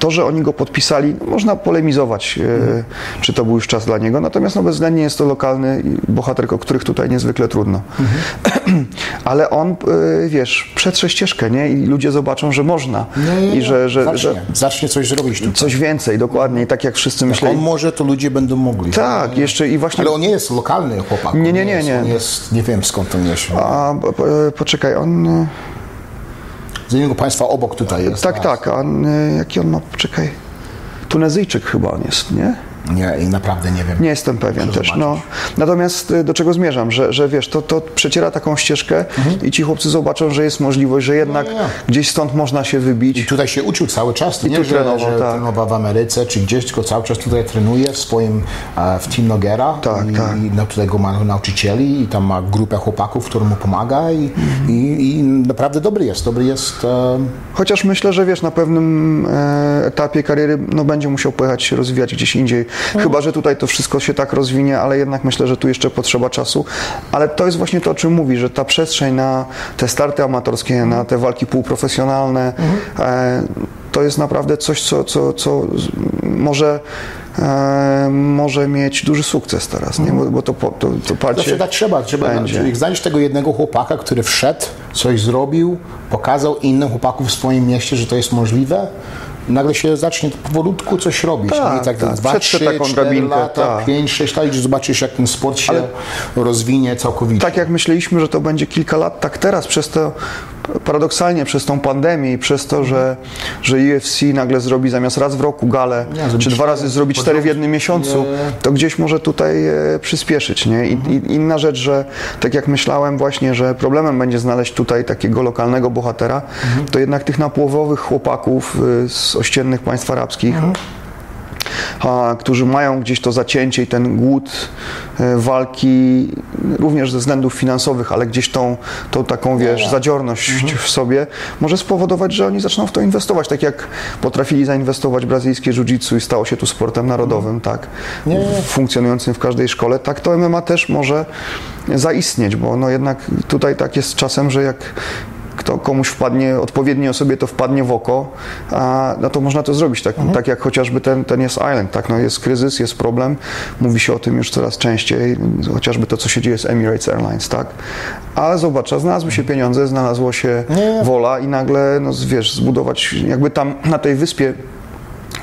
to, 0.08 0.12
że 0.12 0.26
oni 0.26 0.42
go 0.42 0.54
podpisali, 0.54 1.16
można 1.28 1.56
polemizować, 1.56 2.40
e, 2.40 2.84
czy 3.22 3.34
to 3.34 3.46
był 3.46 3.56
już 3.56 3.68
czas 3.68 3.86
dla 3.86 3.98
niego, 3.98 4.22
natomiast 4.22 4.56
no, 4.56 4.64
bezwzględnie 4.64 5.04
jest 5.04 5.18
to 5.18 5.26
lokalny 5.26 5.84
bohater, 6.08 6.54
o 6.54 6.58
których 6.58 6.84
tutaj 6.84 7.10
niezwykle 7.10 7.48
trudno. 7.48 7.82
Ale 9.26 9.50
on, 9.50 9.72
e, 9.72 9.76
wiesz, 10.30 10.72
przetrze 10.76 11.10
ścieżkę, 11.10 11.52
nie? 11.52 11.70
I 11.70 11.86
ludzie 11.86 12.12
zobaczą, 12.12 12.52
że 12.52 12.64
można. 12.64 13.06
Nie, 13.18 13.48
nie, 13.48 13.56
I 13.56 13.62
że, 13.62 13.90
że, 13.90 14.04
zacznie, 14.04 14.18
że 14.20 14.42
zacznie 14.54 14.90
coś 14.90 15.08
zrobić 15.08 15.42
tu. 15.42 15.52
coś 15.52 15.76
więcej, 15.76 16.18
dokładnie, 16.18 16.62
i 16.62 16.68
tak 16.68 16.84
jak 16.84 16.96
wszyscy 16.96 17.26
Jak 17.26 17.30
myśleli. 17.30 17.58
on 17.58 17.64
może, 17.64 17.92
to 17.92 18.04
ludzie 18.04 18.32
będą 18.32 18.56
mogli. 18.56 18.92
Tak, 18.92 19.38
jeszcze 19.38 19.68
i 19.68 19.78
właśnie... 19.78 20.02
Ale 20.02 20.12
on 20.12 20.22
nie 20.22 20.30
jest 20.30 20.52
lokalny 20.52 20.98
chłopak. 21.10 21.34
Nie, 21.34 21.54
nie, 21.54 21.66
nie, 21.66 21.72
jest, 21.72 21.88
nie. 21.88 22.00
On 22.00 22.08
jest, 22.08 22.52
nie 22.52 22.64
wiem 22.64 22.84
skąd 22.84 23.16
on 23.16 23.26
jest. 23.28 23.44
A, 23.56 23.94
po- 24.02 24.52
poczekaj, 24.58 24.96
on... 24.96 25.28
Z 26.90 26.94
innego 26.94 27.16
państwa 27.16 27.48
obok 27.48 27.76
tutaj 27.76 28.04
jest. 28.04 28.24
Tak, 28.24 28.40
tak, 28.40 28.68
a 28.68 28.82
e, 28.82 29.32
jaki 29.38 29.60
on 29.60 29.68
ma, 29.68 29.80
poczekaj, 29.80 30.32
Tunezyjczyk 31.10 31.66
chyba 31.66 31.92
on 31.92 32.02
jest, 32.02 32.32
nie? 32.32 32.56
Nie, 32.94 33.16
i 33.24 33.28
naprawdę 33.28 33.72
nie 33.72 33.84
wiem. 33.84 33.98
Nie 34.02 34.10
jestem 34.10 34.38
pewien 34.38 34.70
też. 34.70 34.94
No. 34.98 35.20
Natomiast 35.58 36.12
y, 36.12 36.24
do 36.24 36.34
czego 36.34 36.54
zmierzam, 36.54 36.92
że, 36.92 37.14
że 37.14 37.28
wiesz, 37.28 37.50
to, 37.50 37.62
to 37.62 37.82
przeciera 37.96 38.32
taką 38.32 38.56
ścieżkę 38.56 39.06
i 39.44 39.52
ci 39.52 39.64
chłopcy 39.64 39.90
zobaczą, 39.90 40.30
że 40.32 40.44
jest 40.44 40.60
możliwość, 40.60 41.06
że 41.06 41.16
jednak 41.16 41.48
Mhm. 41.48 41.66
nie. 41.66 41.70
gdzieś 41.88 42.10
stąd 42.10 42.34
można 42.36 42.64
się 42.64 42.80
wybić. 42.80 43.18
I 43.18 43.26
tutaj 43.26 43.48
się 43.48 43.64
uczył 43.64 43.88
cały 43.88 44.14
czas, 44.14 44.44
I 44.44 44.50
nie, 44.50 44.58
tu 44.58 44.64
że, 44.64 44.70
trenował, 44.70 45.00
że 45.00 45.20
tak. 45.20 45.32
trenował 45.32 45.68
w 45.68 45.74
Ameryce 45.74 46.26
czy 46.26 46.40
gdzieś, 46.40 46.66
tylko 46.66 46.84
cały 46.84 47.04
czas 47.04 47.18
tutaj 47.18 47.46
trenuje 47.46 47.94
w 47.94 47.98
swoim, 47.98 48.44
e, 48.78 49.00
w 49.00 49.16
Team 49.16 49.28
Nogera 49.28 49.74
Tak, 49.82 50.10
i, 50.12 50.14
tak. 50.14 50.38
i 50.38 50.52
no, 50.56 50.66
tutaj 50.66 50.88
go 50.88 50.98
ma 50.98 51.24
nauczycieli 51.24 52.02
i 52.02 52.08
tam 52.08 52.24
ma 52.24 52.42
grupę 52.42 52.78
chłopaków, 52.78 53.26
którym 53.26 53.48
mu 53.48 53.56
pomaga 53.56 54.12
i, 54.12 54.16
Mhm. 54.38 54.70
i, 54.70 55.10
i 55.20 55.24
naprawdę 55.24 55.82
dobry 55.82 56.06
jest, 56.06 56.26
dobry 56.26 56.46
jest. 56.46 56.84
E, 56.86 57.20
Chociaż 57.54 57.84
myślę, 57.84 58.14
że 58.14 58.26
wiesz, 58.26 58.42
na 58.42 58.52
pewnym 58.52 59.26
e, 59.26 59.86
etapie 59.86 60.24
kariery 60.24 60.58
no, 60.74 60.86
będzie 60.86 61.08
musiał 61.10 61.32
pojechać 61.32 61.64
się 61.64 61.76
rozwijać 61.76 62.16
gdzieś 62.16 62.36
indziej. 62.36 62.66
No. 62.96 63.02
Chyba, 63.02 63.22
że 63.22 63.34
tutaj 63.34 63.58
to 63.58 63.68
wszystko 63.68 64.00
się 64.00 64.14
tak 64.14 64.34
rozwinie, 64.34 64.80
ale 64.80 64.98
jednak 64.98 65.24
myślę, 65.24 65.48
że 65.48 65.58
tu 65.58 65.68
jeszcze 65.68 65.90
potrzeba 65.90 66.30
czasu. 66.30 66.66
Ale 67.12 67.30
to 67.30 67.46
jest 67.46 67.58
właśnie 67.58 67.82
to, 67.82 67.92
o 67.92 67.96
czym 67.96 68.14
mówi, 68.14 68.38
że 68.38 68.50
ta 68.50 68.66
przestrzeń 68.66 69.16
na 69.16 69.46
te 69.78 69.88
starty 69.88 70.24
amatorskie, 70.24 70.86
na 70.86 71.06
te 71.06 71.18
walki 71.18 71.46
półprofesjonalne, 71.46 72.54
e, 73.00 73.44
to 73.92 74.02
jest 74.04 74.18
naprawdę 74.18 74.58
coś, 74.58 74.82
co, 74.82 75.04
co, 75.04 75.34
co 75.34 75.62
może, 76.24 76.80
e, 77.40 78.10
może 78.12 78.68
mieć 78.68 79.06
duży 79.06 79.24
sukces 79.24 79.68
teraz, 79.68 80.00
nie? 80.00 80.12
Bo, 80.12 80.26
bo 80.26 80.42
to, 80.42 80.54
to, 80.54 80.90
to 81.08 81.16
parcie 81.16 81.42
Zawsze 81.42 81.58
tak 81.58 81.70
trzeba. 81.70 82.04
trzeba 82.04 82.28
będzie. 82.28 82.76
znaleźć 82.76 83.02
tego 83.02 83.20
jednego 83.20 83.54
chłopaka, 83.54 83.98
który 83.98 84.24
wszedł, 84.24 84.66
coś 84.94 85.22
zrobił, 85.22 85.78
pokazał 86.10 86.58
innym 86.58 86.90
chłopakom 86.90 87.28
w 87.28 87.32
swoim 87.32 87.68
mieście, 87.68 87.96
że 87.96 88.08
to 88.08 88.16
jest 88.16 88.32
możliwe. 88.32 88.88
Nagle 89.50 89.76
się 89.76 89.98
zacznie 89.98 90.30
powolutku 90.30 90.98
coś 90.98 91.24
robić. 91.24 91.52
Tak? 91.52 91.82
I 91.82 91.86
tak, 91.86 91.98
tak. 91.98 92.14
dwa, 92.14 92.30
Przetrze 92.30 92.58
trzy, 92.58 92.66
taką 92.66 92.86
cztery 92.86 92.94
drabinkę, 93.10 93.36
lata, 93.36 93.78
tak. 93.78 93.86
pięć, 93.86 94.12
sześć 94.12 94.36
lat 94.36 94.56
i 94.56 94.60
zobaczysz, 94.62 95.02
jak 95.02 95.12
ten 95.12 95.28
sport 95.28 95.60
się 95.60 95.88
rozwinie 96.36 96.96
całkowicie. 96.96 97.42
tak 97.42 97.58
jak 97.58 97.70
myśleliśmy, 97.70 98.20
że 98.20 98.28
to 98.28 98.40
będzie 98.42 98.68
kilka 98.68 98.98
lat, 98.98 99.20
tak 99.20 99.38
teraz 99.38 99.68
przez 99.68 99.90
to 99.90 100.12
paradoksalnie 100.86 101.46
przez 101.46 101.66
tą 101.66 101.80
pandemię 101.80 102.34
i 102.34 102.38
przez 102.38 102.68
to, 102.68 102.84
że, 102.84 103.18
że 103.62 103.78
UFC 103.78 104.22
nagle 104.34 104.60
zrobi 104.60 104.90
zamiast 104.90 105.18
raz 105.18 105.36
w 105.36 105.42
roku 105.42 105.68
galę, 105.68 106.06
Nie, 106.14 106.40
czy 106.40 106.50
dwa 106.50 106.66
razy 106.66 106.90
zrobi 106.90 107.16
po 107.16 107.22
cztery 107.22 107.42
w 107.42 107.46
jednym 107.46 107.72
miesiącu, 107.72 108.26
to 108.62 108.72
gdzieś 108.72 109.00
może 109.00 109.20
tutaj 109.20 109.68
e, 109.68 110.00
przyspieszyć. 110.02 110.66
Nie? 110.66 110.88
I, 110.88 110.94
i 110.94 111.34
inna 111.34 111.58
rzecz, 111.58 111.78
że 111.78 112.06
tak 112.40 112.54
jak 112.54 112.68
myślałem 112.68 113.18
właśnie, 113.18 113.56
że 113.56 113.76
problemem 113.76 114.20
będzie 114.20 114.40
znaleźć 114.40 114.74
tutaj 114.74 115.06
takiego 115.06 115.42
lokalnego 115.42 115.90
bohatera, 115.90 116.42
to 116.92 117.00
jednak 117.00 117.24
tych 117.24 117.40
napłowowych 117.40 118.00
chłopaków 118.00 118.78
y, 119.06 119.10
z 119.10 119.36
ościennych 119.36 119.82
państw 119.82 120.12
arabskich, 120.12 120.56
a, 122.00 122.36
którzy 122.40 122.66
mają 122.66 123.02
gdzieś 123.02 123.22
to 123.22 123.32
zacięcie 123.32 123.84
i 123.84 123.88
ten 123.88 124.18
głód 124.18 124.52
e, 125.20 125.38
walki, 125.38 126.28
również 126.80 127.12
ze 127.12 127.18
względów 127.18 127.54
finansowych, 127.54 128.12
ale 128.12 128.26
gdzieś 128.26 128.50
tą, 128.52 128.78
tą 129.12 129.26
taką, 129.26 129.58
wiesz, 129.58 129.88
zadziorność 129.88 130.52
w 130.76 130.90
sobie, 130.90 131.28
może 131.62 131.78
spowodować, 131.78 132.34
że 132.34 132.48
oni 132.48 132.60
zaczną 132.60 132.88
w 132.88 132.92
to 132.92 133.02
inwestować, 133.02 133.48
tak 133.48 133.64
jak 133.64 133.88
potrafili 134.22 134.66
zainwestować 134.66 135.26
brazylijskie 135.26 135.72
jiu-jitsu 135.72 136.18
i 136.18 136.22
stało 136.22 136.46
się 136.46 136.58
tu 136.58 136.66
sportem 136.66 137.08
narodowym, 137.08 137.62
tak, 137.62 137.88
Nie, 138.26 138.36
nie. 138.36 138.62
funkcjonującym 138.62 139.34
w 139.34 139.40
każdej 139.40 139.68
szkole, 139.68 140.00
tak 140.00 140.20
to 140.20 140.38
MMA 140.38 140.62
też 140.62 140.90
może 140.90 141.26
zaistnieć, 141.96 142.56
bo 142.56 142.78
no 142.78 142.90
jednak 142.90 143.18
tutaj 143.48 143.76
tak 143.76 143.96
jest 143.96 144.16
czasem, 144.16 144.52
że 144.52 144.64
jak 144.64 144.78
kto 145.58 145.78
komuś 145.78 146.08
wpadnie, 146.08 146.60
odpowiedniej 146.60 147.10
osobie 147.10 147.38
to 147.38 147.48
wpadnie 147.48 147.84
w 147.84 147.92
oko, 147.92 148.32
a, 148.72 149.16
no 149.22 149.30
to 149.30 149.42
można 149.42 149.64
to 149.64 149.74
zrobić, 149.74 150.04
tak, 150.04 150.16
tak 150.34 150.48
jak 150.48 150.62
chociażby 150.62 151.02
ten, 151.02 151.26
ten 151.26 151.42
jest 151.42 151.56
Island, 151.56 151.92
tak, 151.92 152.10
no 152.10 152.18
jest 152.18 152.40
kryzys, 152.40 152.80
jest 152.80 152.98
problem, 152.98 153.36
mówi 153.82 154.00
się 154.00 154.14
o 154.14 154.20
tym 154.20 154.38
już 154.38 154.50
coraz 154.50 154.78
częściej, 154.78 155.38
chociażby 155.74 156.08
to, 156.08 156.18
co 156.18 156.30
się 156.30 156.42
dzieje 156.42 156.58
z 156.58 156.66
Emirates 156.66 157.10
Airlines, 157.10 157.50
tak, 157.50 157.68
ale 158.36 158.58
zobacz, 158.58 158.90
znalazły 158.90 159.32
się 159.32 159.44
pieniądze, 159.44 159.88
znalazło 159.88 160.32
się 160.32 160.64
wola 161.04 161.40
i 161.40 161.48
nagle, 161.48 162.00
no 162.02 162.12
wiesz, 162.28 162.56
zbudować, 162.56 163.14
jakby 163.14 163.50
tam 163.50 163.76
na 163.86 164.00
tej 164.00 164.16
wyspie 164.16 164.54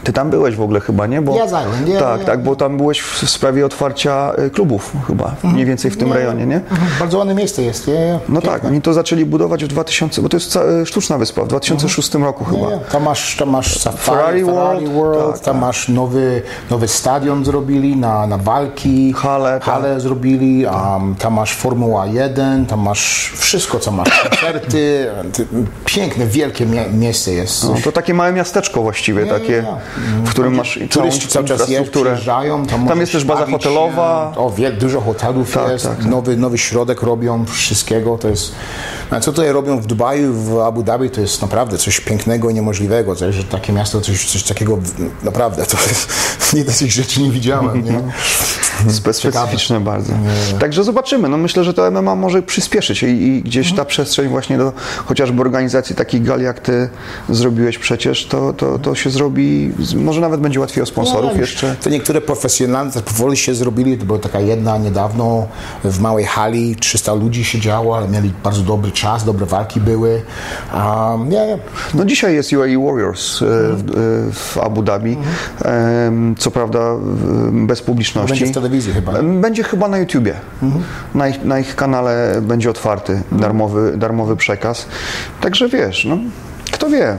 ty 0.04 0.12
tam 0.12 0.30
byłeś 0.30 0.56
w 0.56 0.60
ogóle 0.60 0.80
chyba, 0.80 1.06
nie? 1.06 1.22
Bo, 1.22 1.36
Ja 1.36 1.48
za- 1.48 1.62
nie, 1.86 1.98
tak, 1.98 2.20
nie. 2.20 2.26
tak, 2.26 2.42
bo 2.42 2.56
tam 2.56 2.76
byłeś 2.76 3.00
w 3.00 3.30
sprawie 3.30 3.66
otwarcia 3.66 4.32
y, 4.46 4.50
klubów 4.50 4.92
chyba, 5.06 5.34
mniej 5.44 5.64
więcej 5.66 5.90
w 5.90 5.96
tym 5.96 6.12
rejonie, 6.12 6.46
nie? 6.46 6.56
Mhm, 6.56 6.88
Bardzo 7.00 7.18
ładne 7.18 7.34
miejsce 7.34 7.62
jest. 7.62 7.86
Nie, 7.86 7.94
nie. 7.94 8.18
No 8.28 8.40
tak, 8.40 8.64
oni 8.64 8.82
to 8.82 8.92
zaczęli 8.92 9.24
budować 9.24 9.64
w 9.64 9.68
2000, 9.68 10.22
bo 10.22 10.28
to 10.28 10.36
jest 10.36 10.56
y, 10.56 10.86
sztuczna 10.86 11.18
wyspa, 11.18 11.42
w 11.44 11.48
2006 11.48 12.14
roku 12.14 12.44
chyba. 12.44 12.70
Nie, 12.70 12.78
tam 12.92 13.02
masz, 13.02 13.36
tam 13.36 13.50
masz 13.50 13.78
Safari, 13.80 14.00
Ferrari 14.04 14.44
Ferrari, 14.44 14.86
World, 14.86 14.92
World, 15.16 15.34
tak, 15.34 15.44
tam 15.44 15.58
masz 15.58 15.88
nowy, 15.88 16.42
nowy 16.70 16.88
stadion 16.88 17.44
zrobili 17.44 17.96
na, 17.96 18.26
na 18.26 18.38
walki, 18.38 19.12
Halę, 19.12 19.52
tak. 19.52 19.64
halę 19.64 20.00
zrobili, 20.00 20.66
um, 20.66 21.14
tam 21.18 21.34
masz 21.34 21.52
Formuła 21.56 22.06
1, 22.06 22.66
tam 22.66 22.80
masz 22.80 23.32
wszystko, 23.36 23.78
co 23.78 23.90
masz, 23.90 24.20
koncerty, 24.30 25.06
ty- 25.32 25.46
piękne, 25.84 26.26
wielkie 26.26 26.66
mie- 26.66 26.90
miejsce 26.92 27.32
jest. 27.32 27.64
No, 27.64 27.74
to 27.84 27.92
takie 27.92 28.14
małe 28.14 28.32
miasteczko 28.32 28.82
właściwie, 28.82 29.24
Nie, 29.24 29.30
takie, 29.30 29.64
w 30.24 30.30
którym 30.30 30.54
masz 30.54 30.74
całą 30.74 30.88
Turyści 30.88 31.28
cały 31.28 31.46
czas 31.46 31.60
infrastrukturę. 31.68 32.18
Tam, 32.70 32.88
Tam 32.88 33.00
jest 33.00 33.12
też 33.12 33.24
baza 33.24 33.46
hotelowa. 33.46 34.32
Się. 34.34 34.40
O, 34.40 34.50
wie, 34.50 34.72
dużo 34.72 35.00
hotelów 35.00 35.52
Tak, 35.52 35.70
jest, 35.70 35.84
tak, 35.84 35.96
tak. 35.96 36.06
Nowy, 36.06 36.36
nowy 36.36 36.58
środek 36.58 37.02
robią, 37.02 37.44
wszystkiego. 37.44 38.18
To 38.18 38.28
jest, 38.28 38.52
no, 39.10 39.20
co 39.20 39.32
tutaj 39.32 39.52
robią 39.52 39.80
w 39.80 39.86
Dubaju, 39.86 40.34
w 40.34 40.58
Abu 40.58 40.82
Dhabi, 40.82 41.10
to 41.10 41.20
jest 41.20 41.42
naprawdę 41.42 41.78
coś 41.78 42.00
pięknego 42.00 42.50
i 42.50 42.54
niemożliwego. 42.54 43.16
To, 43.16 43.32
że 43.32 43.44
takie 43.44 43.72
miasto, 43.72 44.00
coś, 44.00 44.24
coś 44.24 44.42
takiego, 44.42 44.78
naprawdę, 45.22 45.66
to 45.66 45.76
jest, 45.88 46.08
nie 46.54 46.64
takich 46.64 46.92
rzeczy 46.92 47.22
nie 47.22 47.30
widziałem. 47.30 47.84
Nie? 47.84 48.00
Spe- 48.88 49.12
Specyficzne 49.30 49.80
bardzo. 49.80 50.12
Także 50.60 50.84
zobaczymy. 50.84 51.28
No 51.28 51.36
myślę, 51.36 51.64
że 51.64 51.74
to 51.74 51.90
MMA 51.90 52.14
może 52.14 52.42
przyspieszyć 52.42 53.02
i, 53.02 53.06
i 53.06 53.42
gdzieś 53.42 53.72
ta 53.72 53.84
przestrzeń 53.84 54.28
właśnie 54.28 54.58
do 54.58 54.72
chociażby 55.06 55.40
organizacji 55.40 55.96
takich 55.96 56.22
gal, 56.22 56.40
jak 56.40 56.60
ty 56.60 56.88
zrobiłeś 57.28 57.78
przecież, 57.78 58.26
to, 58.26 58.52
to, 58.52 58.78
to 58.78 58.94
się 58.94 59.10
zrobi, 59.10 59.63
może 59.96 60.20
nawet 60.20 60.40
będzie 60.40 60.60
łatwiej 60.60 60.82
o 60.82 60.86
sponsorów 60.86 61.34
Nie, 61.34 61.40
jeszcze. 61.40 61.76
To 61.82 61.90
niektóre 61.90 62.20
profesjonalne 62.20 62.92
też 62.92 63.02
powoli 63.02 63.36
się 63.36 63.54
zrobili. 63.54 63.98
To 63.98 64.04
była 64.04 64.18
taka 64.18 64.40
jedna 64.40 64.78
niedawno 64.78 65.46
w 65.84 66.00
małej 66.00 66.24
hali, 66.24 66.76
300 66.76 67.14
ludzi 67.14 67.44
siedziało, 67.44 67.96
ale 67.96 68.08
mieli 68.08 68.32
bardzo 68.44 68.62
dobry 68.62 68.92
czas, 68.92 69.24
dobre 69.24 69.46
walki 69.46 69.80
były. 69.80 70.22
Um, 70.74 71.28
nie, 71.28 71.46
nie. 71.46 71.58
No 71.94 72.04
dzisiaj 72.04 72.34
jest 72.34 72.52
UAE 72.52 72.78
Warriors 72.86 73.42
e, 73.42 73.46
w, 73.46 73.90
e, 74.28 74.32
w 74.32 74.58
Abu 74.58 74.82
Dhabi, 74.82 75.16
Em, 75.64 76.34
co 76.38 76.50
prawda 76.50 76.80
bez 77.52 77.82
publiczności. 77.82 78.30
Będzie 78.30 78.46
w 78.46 78.54
telewizji 78.54 78.92
chyba. 78.92 79.12
Będzie 79.22 79.62
chyba 79.62 79.88
na 79.88 79.98
YouTubie. 79.98 80.34
Na, 81.14 81.28
ich, 81.28 81.44
na 81.44 81.58
ich 81.58 81.76
kanale 81.76 82.42
będzie 82.42 82.70
otwarty 82.70 83.22
darmowy, 83.32 83.96
darmowy 83.96 84.36
przekaz. 84.36 84.86
Także 85.40 85.68
wiesz, 85.68 86.04
no, 86.04 86.18
kto 86.72 86.90
wie. 86.90 87.16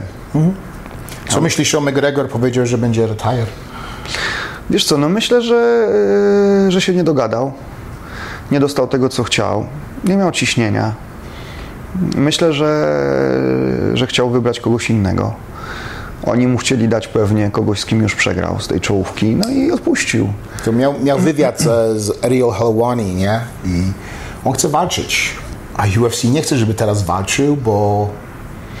Co 1.28 1.40
myślisz 1.40 1.74
o 1.74 1.80
McGregor? 1.80 2.28
Powiedział, 2.28 2.66
że 2.66 2.78
będzie 2.78 3.06
retire. 3.06 3.46
Wiesz 4.70 4.84
co, 4.84 4.98
no 4.98 5.08
myślę, 5.08 5.42
że, 5.42 5.88
e, 6.66 6.70
że 6.70 6.80
się 6.80 6.94
nie 6.94 7.04
dogadał. 7.04 7.52
Nie 8.50 8.60
dostał 8.60 8.88
tego, 8.88 9.08
co 9.08 9.24
chciał. 9.24 9.66
Nie 10.04 10.16
miał 10.16 10.30
ciśnienia. 10.30 10.92
Myślę, 12.16 12.52
że, 12.52 12.96
że 13.94 14.06
chciał 14.06 14.30
wybrać 14.30 14.60
kogoś 14.60 14.90
innego. 14.90 15.34
Oni 16.26 16.46
mu 16.46 16.58
chcieli 16.58 16.88
dać 16.88 17.08
pewnie 17.08 17.50
kogoś, 17.50 17.80
z 17.80 17.86
kim 17.86 18.02
już 18.02 18.14
przegrał 18.14 18.60
z 18.60 18.68
tej 18.68 18.80
czołówki, 18.80 19.36
no 19.36 19.48
i 19.48 19.72
odpuścił. 19.72 20.28
To 20.64 20.72
miał, 20.72 20.94
miał 21.02 21.18
wywiad 21.18 21.60
e, 21.60 21.98
z 22.00 22.24
Ariel 22.24 22.50
Helwani, 22.50 23.14
nie? 23.14 23.40
I 23.64 23.82
on 24.44 24.52
chce 24.52 24.68
walczyć. 24.68 25.30
A 25.76 25.84
UFC 26.00 26.24
nie 26.24 26.42
chce, 26.42 26.56
żeby 26.56 26.74
teraz 26.74 27.02
walczył, 27.02 27.56
bo... 27.56 28.08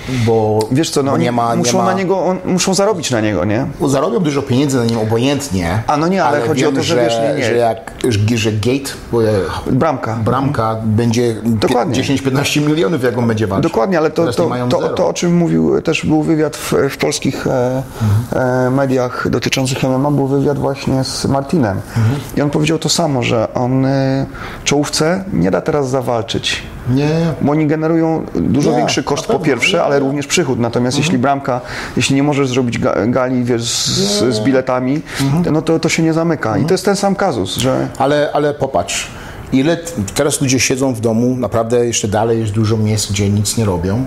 Bo, 0.08 0.58
Wiesz 0.70 0.90
co, 0.90 1.02
no 1.02 1.12
oni 1.12 1.24
nie 1.24 1.32
ma, 1.32 1.50
nie 1.50 1.58
muszą, 1.58 1.78
ma, 1.78 1.84
na 1.84 1.92
niego, 1.92 2.24
on, 2.24 2.38
muszą 2.44 2.74
zarobić 2.74 3.10
na 3.10 3.20
niego, 3.20 3.44
nie? 3.44 3.66
Bo 3.80 3.88
zarobią 3.88 4.20
dużo 4.20 4.42
pieniędzy 4.42 4.76
na 4.76 4.84
nim 4.84 4.98
obojętnie. 4.98 5.82
A 5.86 5.96
no 5.96 6.08
nie, 6.08 6.24
ale 6.24 6.40
chodzi 6.40 6.66
o 6.66 6.72
to, 6.72 6.82
że 6.82 6.96
wiesz, 6.96 7.14
nie, 7.18 7.38
nie. 7.38 7.44
Że, 7.44 7.56
jak, 7.56 7.92
że, 8.08 8.36
że 8.38 8.52
gate, 8.52 8.90
Bramka. 9.70 10.16
bramka 10.24 10.76
będzie 10.84 11.34
Dokładnie. 11.44 12.02
10-15 12.02 12.68
milionów, 12.68 13.02
jak 13.02 13.18
on 13.18 13.26
będzie 13.26 13.46
walczył. 13.46 13.70
Dokładnie, 13.70 13.98
ale 13.98 14.10
to, 14.10 14.32
to, 14.32 14.50
to, 14.70 14.88
to, 14.88 15.08
o 15.08 15.12
czym 15.12 15.36
mówił, 15.36 15.82
też 15.82 16.06
był 16.06 16.22
wywiad 16.22 16.56
w, 16.56 16.72
w 16.90 16.96
polskich 16.96 17.46
e, 17.46 17.82
e, 18.32 18.70
mediach 18.70 19.28
dotyczących 19.30 19.82
MMA, 19.82 20.10
był 20.10 20.26
wywiad 20.26 20.58
właśnie 20.58 21.04
z 21.04 21.26
Martinem. 21.26 21.80
I 22.36 22.42
on 22.42 22.50
powiedział 22.50 22.78
to 22.78 22.88
samo, 22.88 23.22
że 23.22 23.54
on 23.54 23.84
e, 23.84 24.26
czołówce 24.64 25.24
nie 25.32 25.50
da 25.50 25.60
teraz 25.60 25.90
zawalczyć. 25.90 26.62
Nie, 26.90 27.10
Bo 27.40 27.52
oni 27.52 27.66
generują 27.66 28.26
dużo 28.34 28.70
Nie, 28.70 28.76
większy 28.76 29.02
koszt 29.02 29.26
po 29.26 29.38
pierwsze, 29.38 29.76
nie, 29.76 29.82
ale 29.96 30.04
nie. 30.04 30.08
również 30.08 30.26
przychód. 30.26 30.58
Natomiast 30.58 30.98
jeśli 30.98 31.18
bramka, 31.18 31.60
jeśli 31.96 32.16
nie 32.16 32.22
możesz 32.22 32.48
zrobić 32.48 32.78
ga, 32.78 33.06
gali 33.06 33.44
wiesz, 33.44 33.62
z, 33.62 34.34
z 34.34 34.40
biletami, 34.40 35.00
no 35.52 35.62
to, 35.62 35.78
to 35.78 35.88
się 35.88 36.02
nie 36.02 36.12
zamyka. 36.12 36.58
I 36.58 36.64
to 36.64 36.74
jest 36.74 36.84
ten 36.84 36.96
sam 36.96 37.14
kazus, 37.14 37.56
że 37.56 37.88
Ale, 37.98 38.30
ale 38.32 38.54
popatrz, 38.54 39.10
ile 39.52 39.76
teraz 40.14 40.40
ludzie 40.40 40.60
siedzą 40.60 40.94
w 40.94 41.00
domu, 41.00 41.36
naprawdę 41.36 41.86
jeszcze 41.86 42.08
dalej 42.08 42.40
jest 42.40 42.52
dużo 42.52 42.76
miejsc, 42.76 43.10
gdzie 43.10 43.30
nic 43.30 43.56
nie 43.56 43.64
robią. 43.64 44.06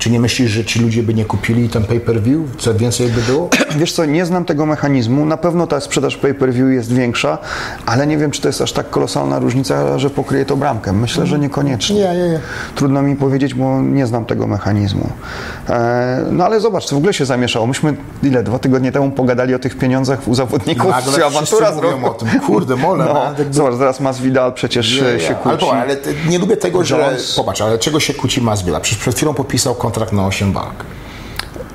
Czy 0.00 0.10
nie 0.10 0.20
myślisz, 0.20 0.50
że 0.50 0.64
ci 0.64 0.80
ludzie 0.80 1.02
by 1.02 1.14
nie 1.14 1.24
kupili 1.24 1.68
ten 1.68 1.84
pay-per-view? 1.84 2.40
Co 2.58 2.74
więcej 2.74 3.08
by 3.08 3.20
było? 3.22 3.48
Wiesz 3.80 3.92
co, 3.92 4.04
nie 4.04 4.26
znam 4.26 4.44
tego 4.44 4.66
mechanizmu. 4.66 5.24
Na 5.26 5.36
pewno 5.36 5.66
ta 5.66 5.80
sprzedaż 5.80 6.16
pay-per-view 6.16 6.70
jest 6.72 6.92
większa, 6.92 7.38
ale 7.86 8.06
nie 8.06 8.18
wiem, 8.18 8.30
czy 8.30 8.40
to 8.42 8.48
jest 8.48 8.60
aż 8.60 8.72
tak 8.72 8.90
kolosalna 8.90 9.38
różnica, 9.38 9.98
że 9.98 10.10
pokryje 10.10 10.44
to 10.44 10.56
bramkę. 10.56 10.92
Myślę, 10.92 11.26
że 11.26 11.38
niekoniecznie. 11.38 11.96
Nie, 11.96 12.14
nie, 12.14 12.28
nie. 12.28 12.40
Trudno 12.74 13.02
mi 13.02 13.16
powiedzieć, 13.16 13.54
bo 13.54 13.80
nie 13.82 14.06
znam 14.06 14.24
tego 14.24 14.46
mechanizmu. 14.46 15.08
E, 15.68 16.24
no 16.30 16.44
ale 16.44 16.60
zobacz, 16.60 16.84
co 16.84 16.94
w 16.94 16.98
ogóle 16.98 17.14
się 17.14 17.24
zamieszało. 17.24 17.66
Myśmy 17.66 17.96
ile, 18.22 18.42
dwa 18.42 18.58
tygodnie 18.58 18.92
temu 18.92 19.10
pogadali 19.10 19.54
o 19.54 19.58
tych 19.58 19.78
pieniądzach 19.78 20.28
u 20.28 20.34
zawodników, 20.34 20.90
Nagle 20.90 21.12
czy 21.12 21.24
awantura 21.24 21.70
mówią 21.74 22.04
o 22.04 22.10
tym. 22.14 22.28
Kurde, 22.46 22.76
mole, 22.76 23.04
No, 23.04 23.14
man, 23.14 23.34
tak- 23.34 23.54
zobacz, 23.54 23.74
zaraz 23.74 24.00
Masvidal 24.00 24.52
przecież 24.52 25.02
e, 25.02 25.20
się 25.20 25.36
ale, 25.44 25.56
kłóci. 25.58 25.72
ale 25.72 25.96
te- 25.96 26.10
nie 26.28 26.38
lubię 26.38 26.56
tego, 26.56 26.84
że... 26.84 26.98
Jones. 26.98 27.34
Popatrz, 27.34 27.60
ale 27.60 27.78
czego 27.78 28.00
się 28.00 28.14
kłóci 28.14 28.40
Masvidal? 28.42 28.80
Przecież 28.80 28.98
przed 29.02 29.16
chwilą 29.16 29.34
podpisał 29.34 29.74
kontrakt 29.90 30.12
na 30.12 30.30
8 30.30 30.54
walk. 30.54 30.99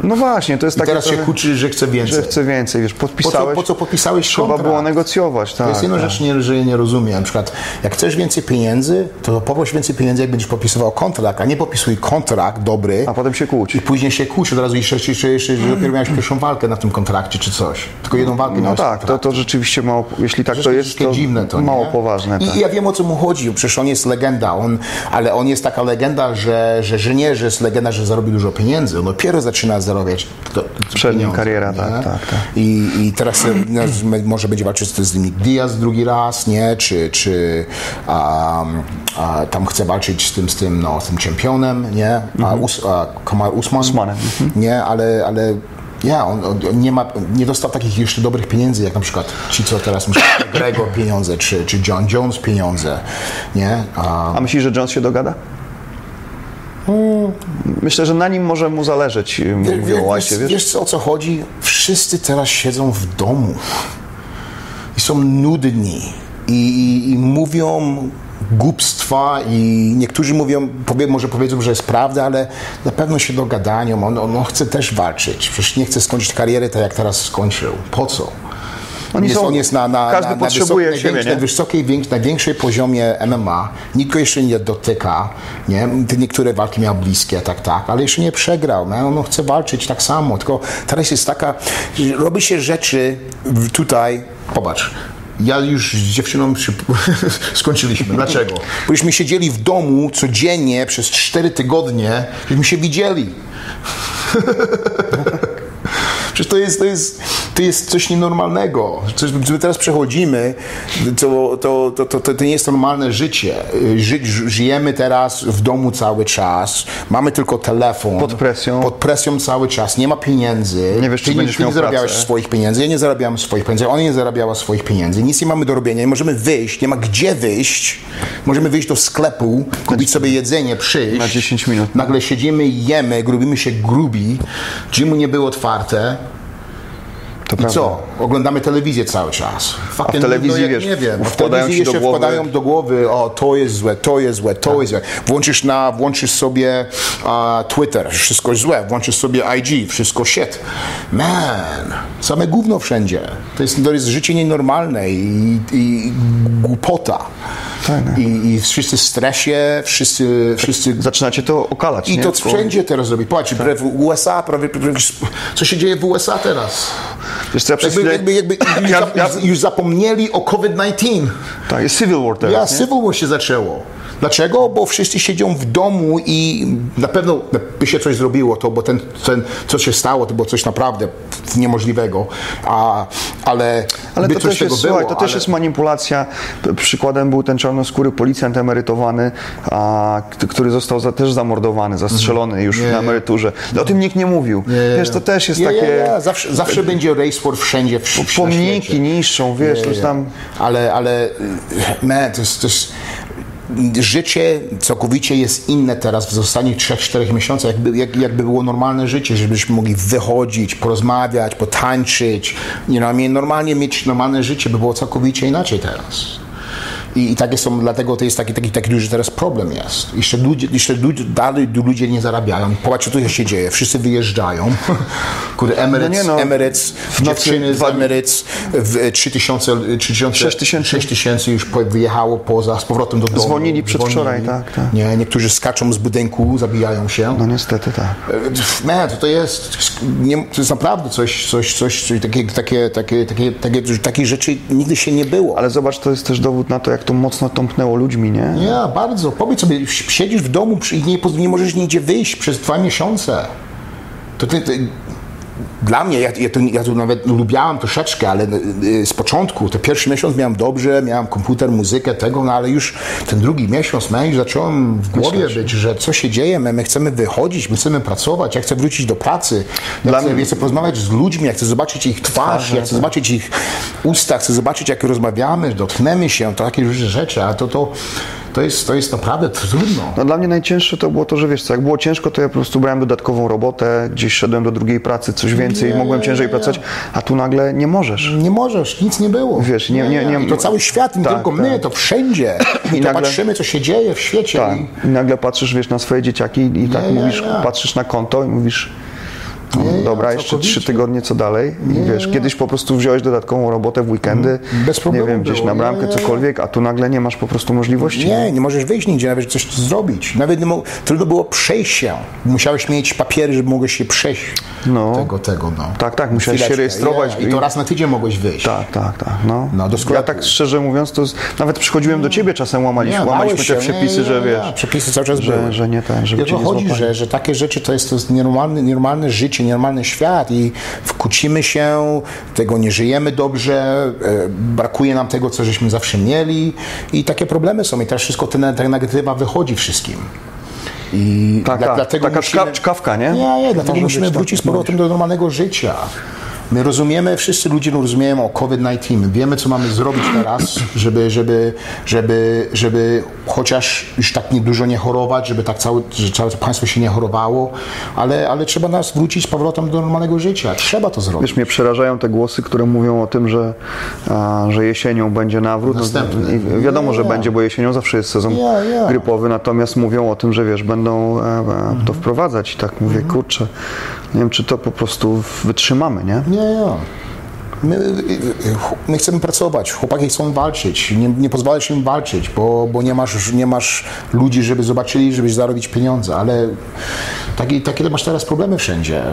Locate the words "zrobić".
309.72-310.36, 349.88-350.24, 361.22-361.50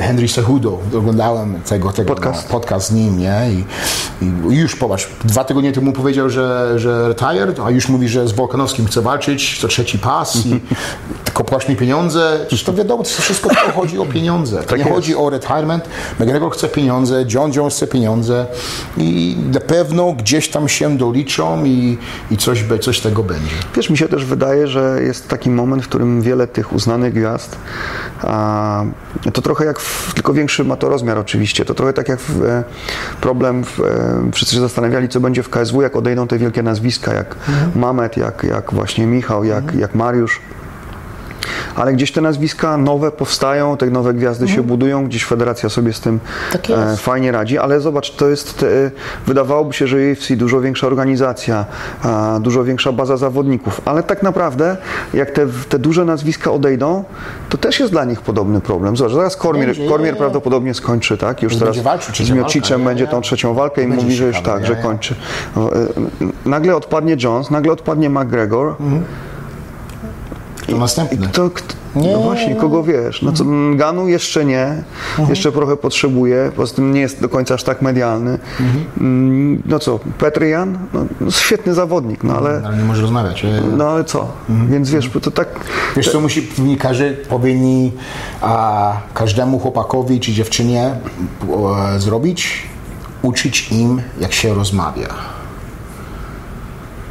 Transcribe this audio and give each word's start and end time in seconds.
Henry 0.00 0.28
Cejudo, 0.28 0.78
oglądałem 0.98 1.60
tego, 1.68 1.92
tego 1.92 2.14
Podcast. 2.14 2.44
No, 2.44 2.52
podcast 2.52 2.88
z 2.88 2.92
nim, 2.92 3.18
nie? 3.18 3.40
I, 3.50 3.64
I 4.52 4.56
już 4.56 4.76
popatrz, 4.76 5.08
dwa 5.24 5.44
tygodnie 5.44 5.72
temu 5.72 5.92
powiedział, 5.92 6.30
że, 6.30 6.78
że 6.78 7.08
retired, 7.08 7.60
a 7.60 7.70
już 7.70 7.88
mówi, 7.88 8.08
że 8.08 8.28
z 8.28 8.32
Wolkanowskim 8.32 8.86
chce 8.86 9.02
walczyć, 9.02 9.58
to 9.60 9.68
trzeci 9.68 9.98
pas 9.98 10.46
i 10.46 10.60
płać 11.44 11.68
mi 11.68 11.76
pieniądze. 11.76 12.38
Przecież 12.40 12.64
to 12.64 12.74
wiadomo, 12.74 13.02
to 13.02 13.08
wszystko 13.08 13.48
tylko 13.48 13.72
chodzi 13.72 13.98
o 13.98 14.06
pieniądze. 14.06 14.56
To 14.56 14.62
Tak 14.62 14.78
nie 14.78 14.90
chodzi 14.90 15.16
o 15.16 15.30
retirement. 15.30 15.88
McGregor 16.20 16.52
chce 16.52 16.68
pieniądze, 16.68 17.24
John 17.34 17.52
Jones 17.52 17.74
chce 17.74 17.86
pieniądze 17.86 18.46
i 18.96 19.36
na 19.52 19.60
pewno 19.60 20.12
gdzieś 20.12 20.48
tam 20.48 20.68
się 20.68 20.96
doliczą 20.96 21.64
i, 21.64 21.98
i 22.30 22.36
coś, 22.36 22.64
coś 22.80 23.00
tego 23.00 23.22
będzie. 23.22 23.50
Wiesz, 23.76 23.90
mi 23.90 23.98
się 23.98 24.08
też 24.08 24.24
wydaje, 24.24 24.66
że 24.66 24.98
jest 25.02 25.28
taki 25.28 25.50
moment, 25.50 25.84
w 25.84 25.88
którym 25.88 26.22
wiele 26.22 26.46
tych 26.46 26.72
uznanych 26.72 27.14
gwiazd, 27.14 27.56
a, 28.22 28.84
to 29.32 29.42
trochę 29.42 29.64
jak, 29.64 29.80
w, 29.80 30.14
tylko 30.14 30.32
większy 30.32 30.64
ma 30.64 30.76
to 30.76 30.88
rozmiar 30.88 31.18
oczywiście, 31.18 31.64
to 31.64 31.74
trochę 31.74 31.92
tak 31.92 32.08
jak 32.08 32.20
w, 32.20 32.44
e, 32.44 32.64
problem, 33.20 33.64
w, 33.64 33.80
e, 33.80 34.30
wszyscy 34.32 34.54
się 34.54 34.60
zastanawiali, 34.60 35.08
co 35.08 35.20
będzie 35.20 35.42
w 35.42 35.48
KSW, 35.48 35.82
jak 35.82 35.96
odejdą 35.96 36.26
te 36.26 36.38
wielkie 36.38 36.62
nazwiska, 36.62 37.14
jak 37.14 37.36
Mamet, 37.74 38.16
jak, 38.16 38.44
jak 38.44 38.72
właśnie 38.72 39.06
Michał, 39.06 39.44
jak, 39.44 39.74
jak 39.74 39.94
Mariusz. 39.94 40.40
Ale 41.76 41.92
gdzieś 41.92 42.12
te 42.12 42.20
nazwiska 42.20 42.76
nowe 42.76 43.10
powstają, 43.10 43.76
te 43.76 43.86
nowe 43.86 44.14
gwiazdy 44.14 44.48
się 44.48 44.62
budują, 44.62 45.06
gdzieś 45.06 45.24
federacja 45.24 45.68
sobie 45.68 45.92
z 45.92 46.00
tym 46.00 46.20
Tak 46.52 46.70
e, 46.70 46.96
fajnie 46.96 47.32
radzi, 47.32 47.58
ale 47.58 47.80
zobacz, 47.80 48.10
to 48.10 48.28
jest, 48.28 48.62
e, 48.62 48.90
wydawałoby 49.26 49.74
się, 49.74 49.86
że 49.86 49.96
UFC 49.96 50.36
dużo 50.36 50.60
większa 50.60 50.86
organizacja, 50.86 51.64
a, 52.02 52.38
dużo 52.42 52.64
większa 52.64 52.92
baza 52.92 53.16
zawodników, 53.16 53.80
ale 53.84 54.02
tak 54.02 54.22
naprawdę 54.22 54.76
jak 55.14 55.30
te, 55.30 55.46
te 55.68 55.78
duże 55.78 56.04
nazwiska 56.04 56.50
odejdą, 56.52 57.04
to 57.48 57.58
też 57.58 57.80
jest 57.80 57.92
dla 57.92 58.04
nich 58.04 58.20
podobny 58.20 58.60
problem. 58.60 58.96
Zobacz, 58.96 59.12
zaraz 59.12 59.36
Kormier, 59.36 59.66
Będzie, 59.66 59.88
Kormier 59.88 60.06
nie, 60.06 60.12
nie. 60.12 60.18
prawdopodobnie 60.18 60.74
skończy, 60.74 61.18
tak? 61.18 61.42
Już 61.42 61.56
teraz 61.56 61.78
walczył, 61.78 62.26
z 62.26 62.30
Miociczem 62.30 62.84
będzie 62.84 63.06
tą 63.06 63.20
trzecią 63.20 63.54
walkę 63.54 63.82
i 63.82 63.86
mówi, 63.86 64.14
że 64.14 64.26
już 64.26 64.40
tak, 64.40 64.66
że 64.66 64.76
kończy. 64.76 65.14
E, 65.56 65.60
Nagle 66.44 66.76
odpadnie 66.76 67.16
Jones, 67.22 67.50
nagle 67.50 67.72
odpadnie 67.72 68.10
McGregor, 68.10 68.74
To 70.70 70.76
następny. 70.78 71.28
to, 71.28 71.50
kt- 71.50 71.76
Nie. 71.96 72.12
no 72.12 72.18
właśnie, 72.18 72.56
kogo 72.56 72.82
wiesz? 72.82 73.22
No 73.22 73.32
co, 73.32 73.44
Ganu 73.76 74.08
jeszcze 74.08 74.44
nie, 74.44 74.82
jeszcze 75.28 75.52
trochę 75.52 75.76
potrzebuje, 75.76 76.52
poza 76.56 76.74
tym 76.74 76.92
nie 76.94 77.00
jest 77.00 77.20
do 77.20 77.28
końca 77.28 77.54
aż 77.54 77.62
tak 77.62 77.82
medialny. 77.82 78.38
Mm, 79.00 79.62
No 79.66 79.78
co, 79.78 79.98
Petrian? 80.18 80.78
No, 80.92 81.04
no, 81.20 81.30
świetny 81.30 81.74
zawodnik, 81.74 82.24
no 82.24 82.36
ale, 82.36 82.62
Ale 82.66 82.76
nie 82.76 82.84
może 82.84 83.02
rozmawiać. 83.02 83.44
e, 83.44 83.62
no 83.76 83.88
ale 83.88 84.04
co? 84.04 84.28
Więc 84.48 84.90
wiesz, 84.90 85.10
to 85.22 85.30
tak... 85.30 85.48
Wiesz, 85.96 86.12
co 86.12 86.20
musi 86.20 86.48
dziennikarze 86.56 87.10
powinni 87.10 87.92
a, 88.42 88.92
każdemu 89.14 89.58
chłopakowi 89.58 90.20
czy 90.20 90.32
dziewczynie 90.32 90.90
e, 91.94 91.98
zrobić? 92.00 92.62
Uczyć 93.22 93.72
im, 93.72 94.02
jak 94.20 94.32
się 94.32 94.54
rozmawia. 94.54 95.06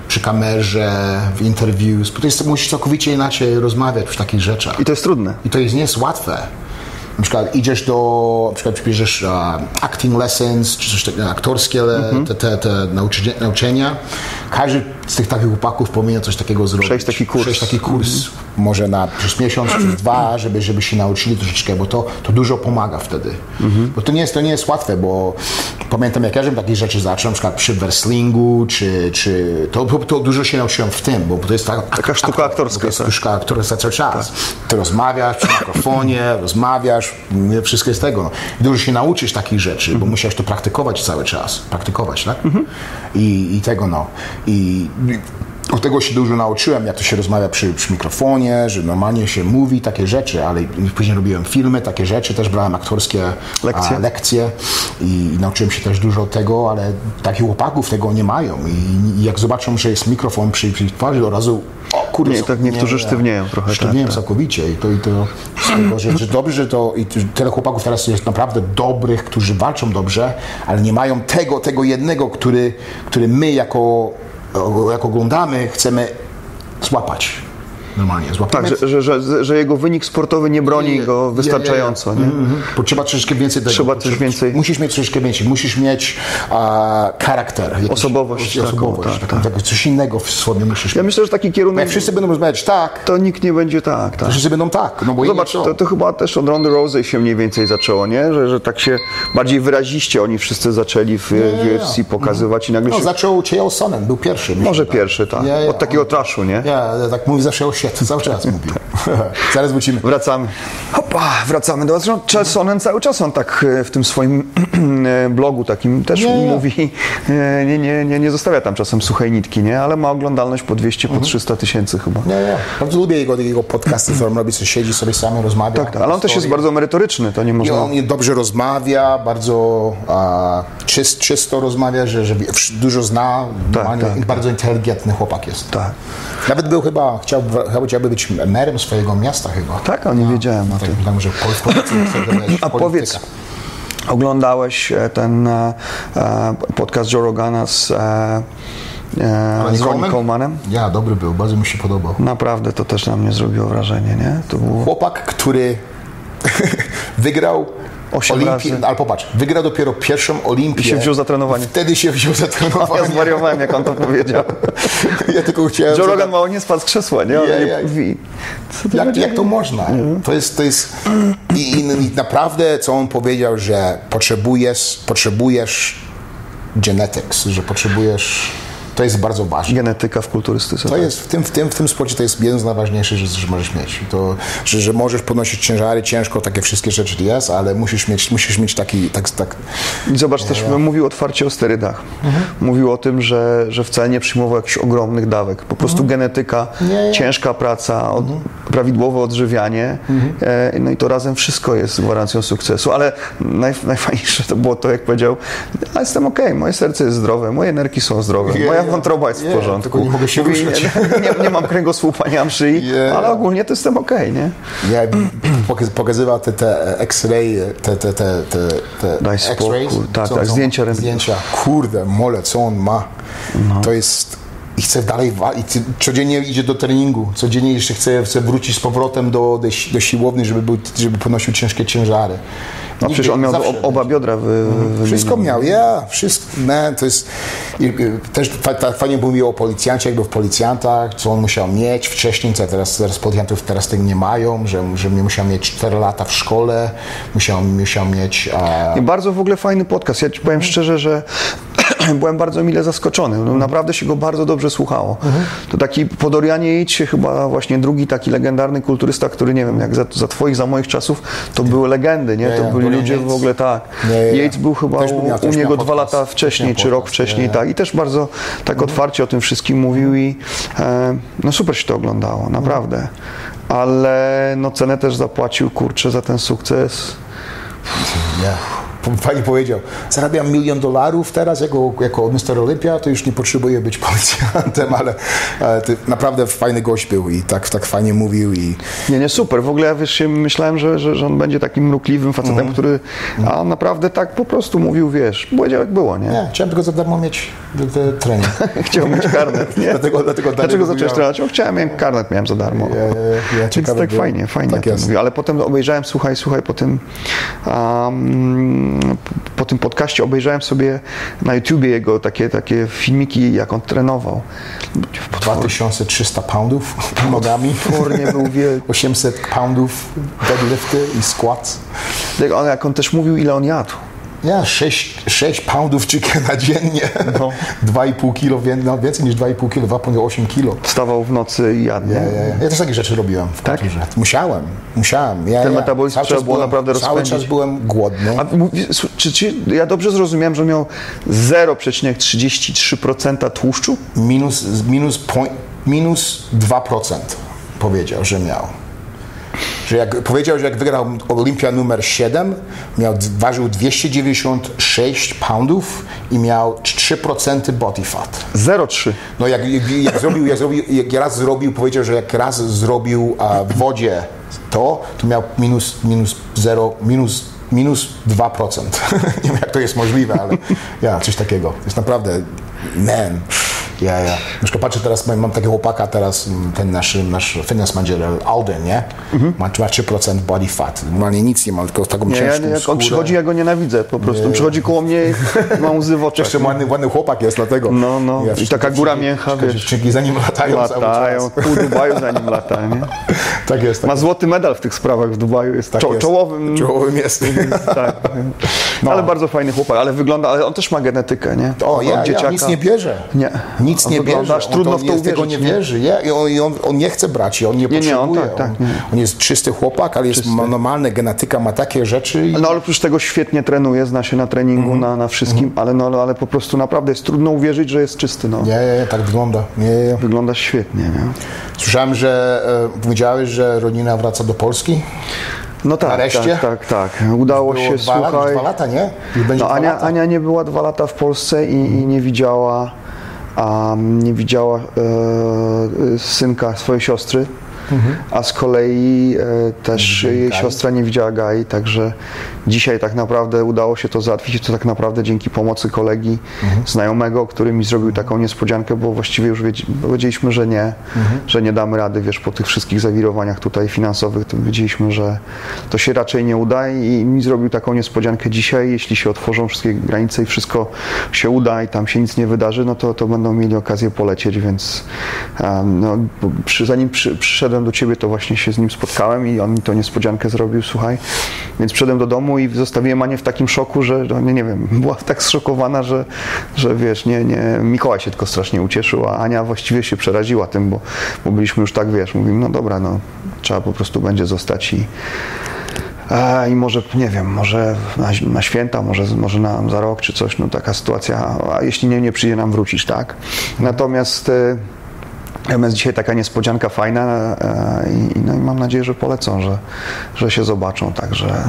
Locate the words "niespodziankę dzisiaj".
457.94-458.92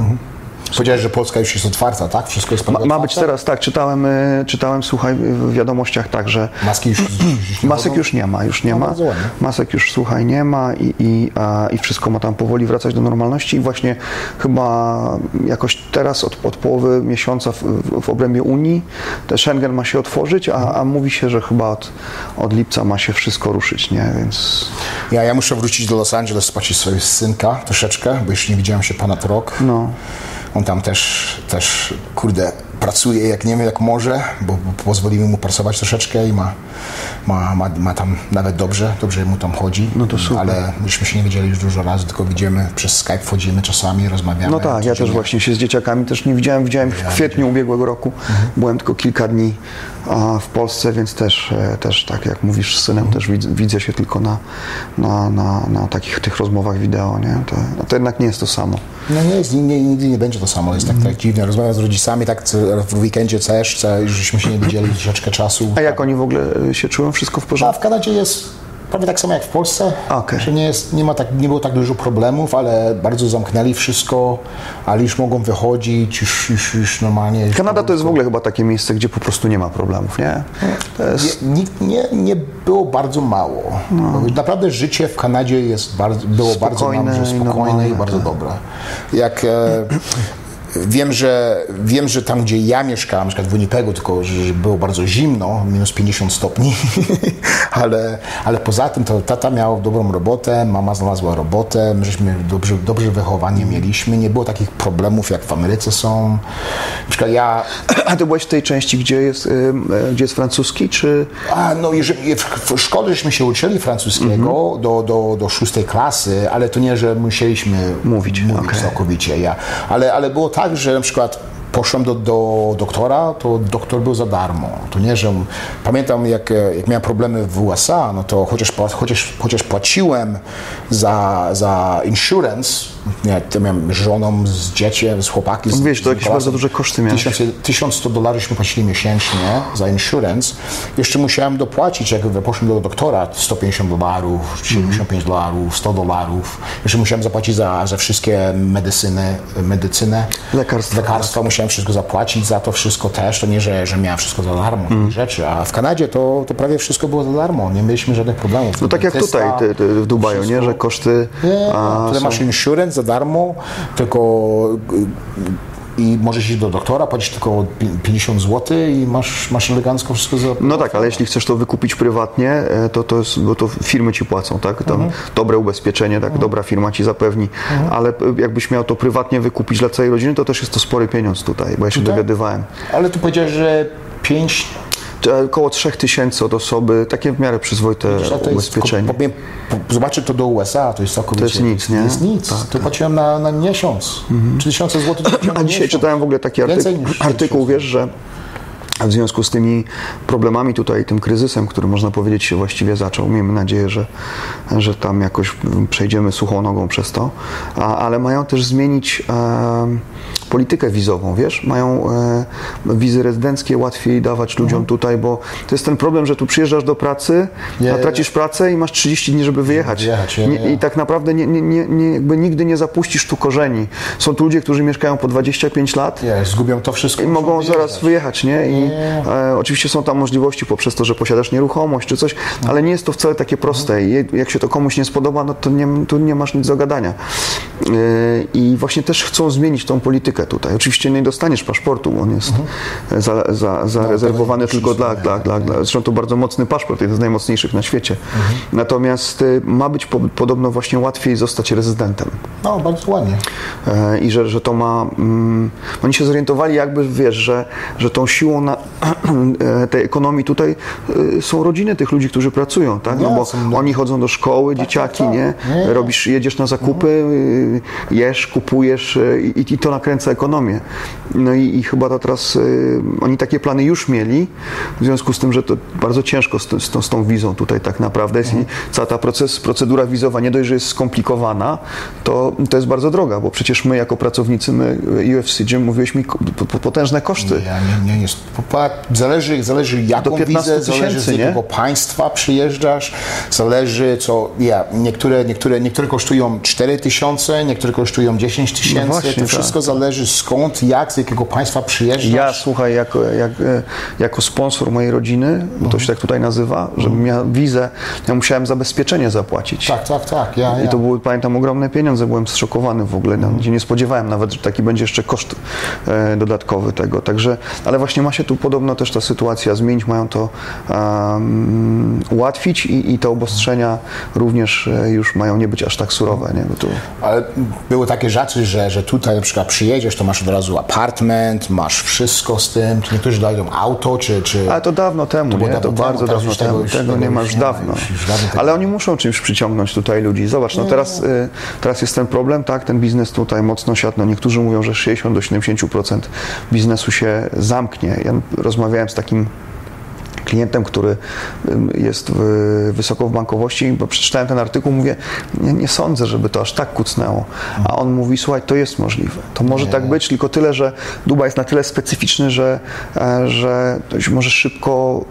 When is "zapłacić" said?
147.22-147.54, 151.92-152.46, 309.30-309.86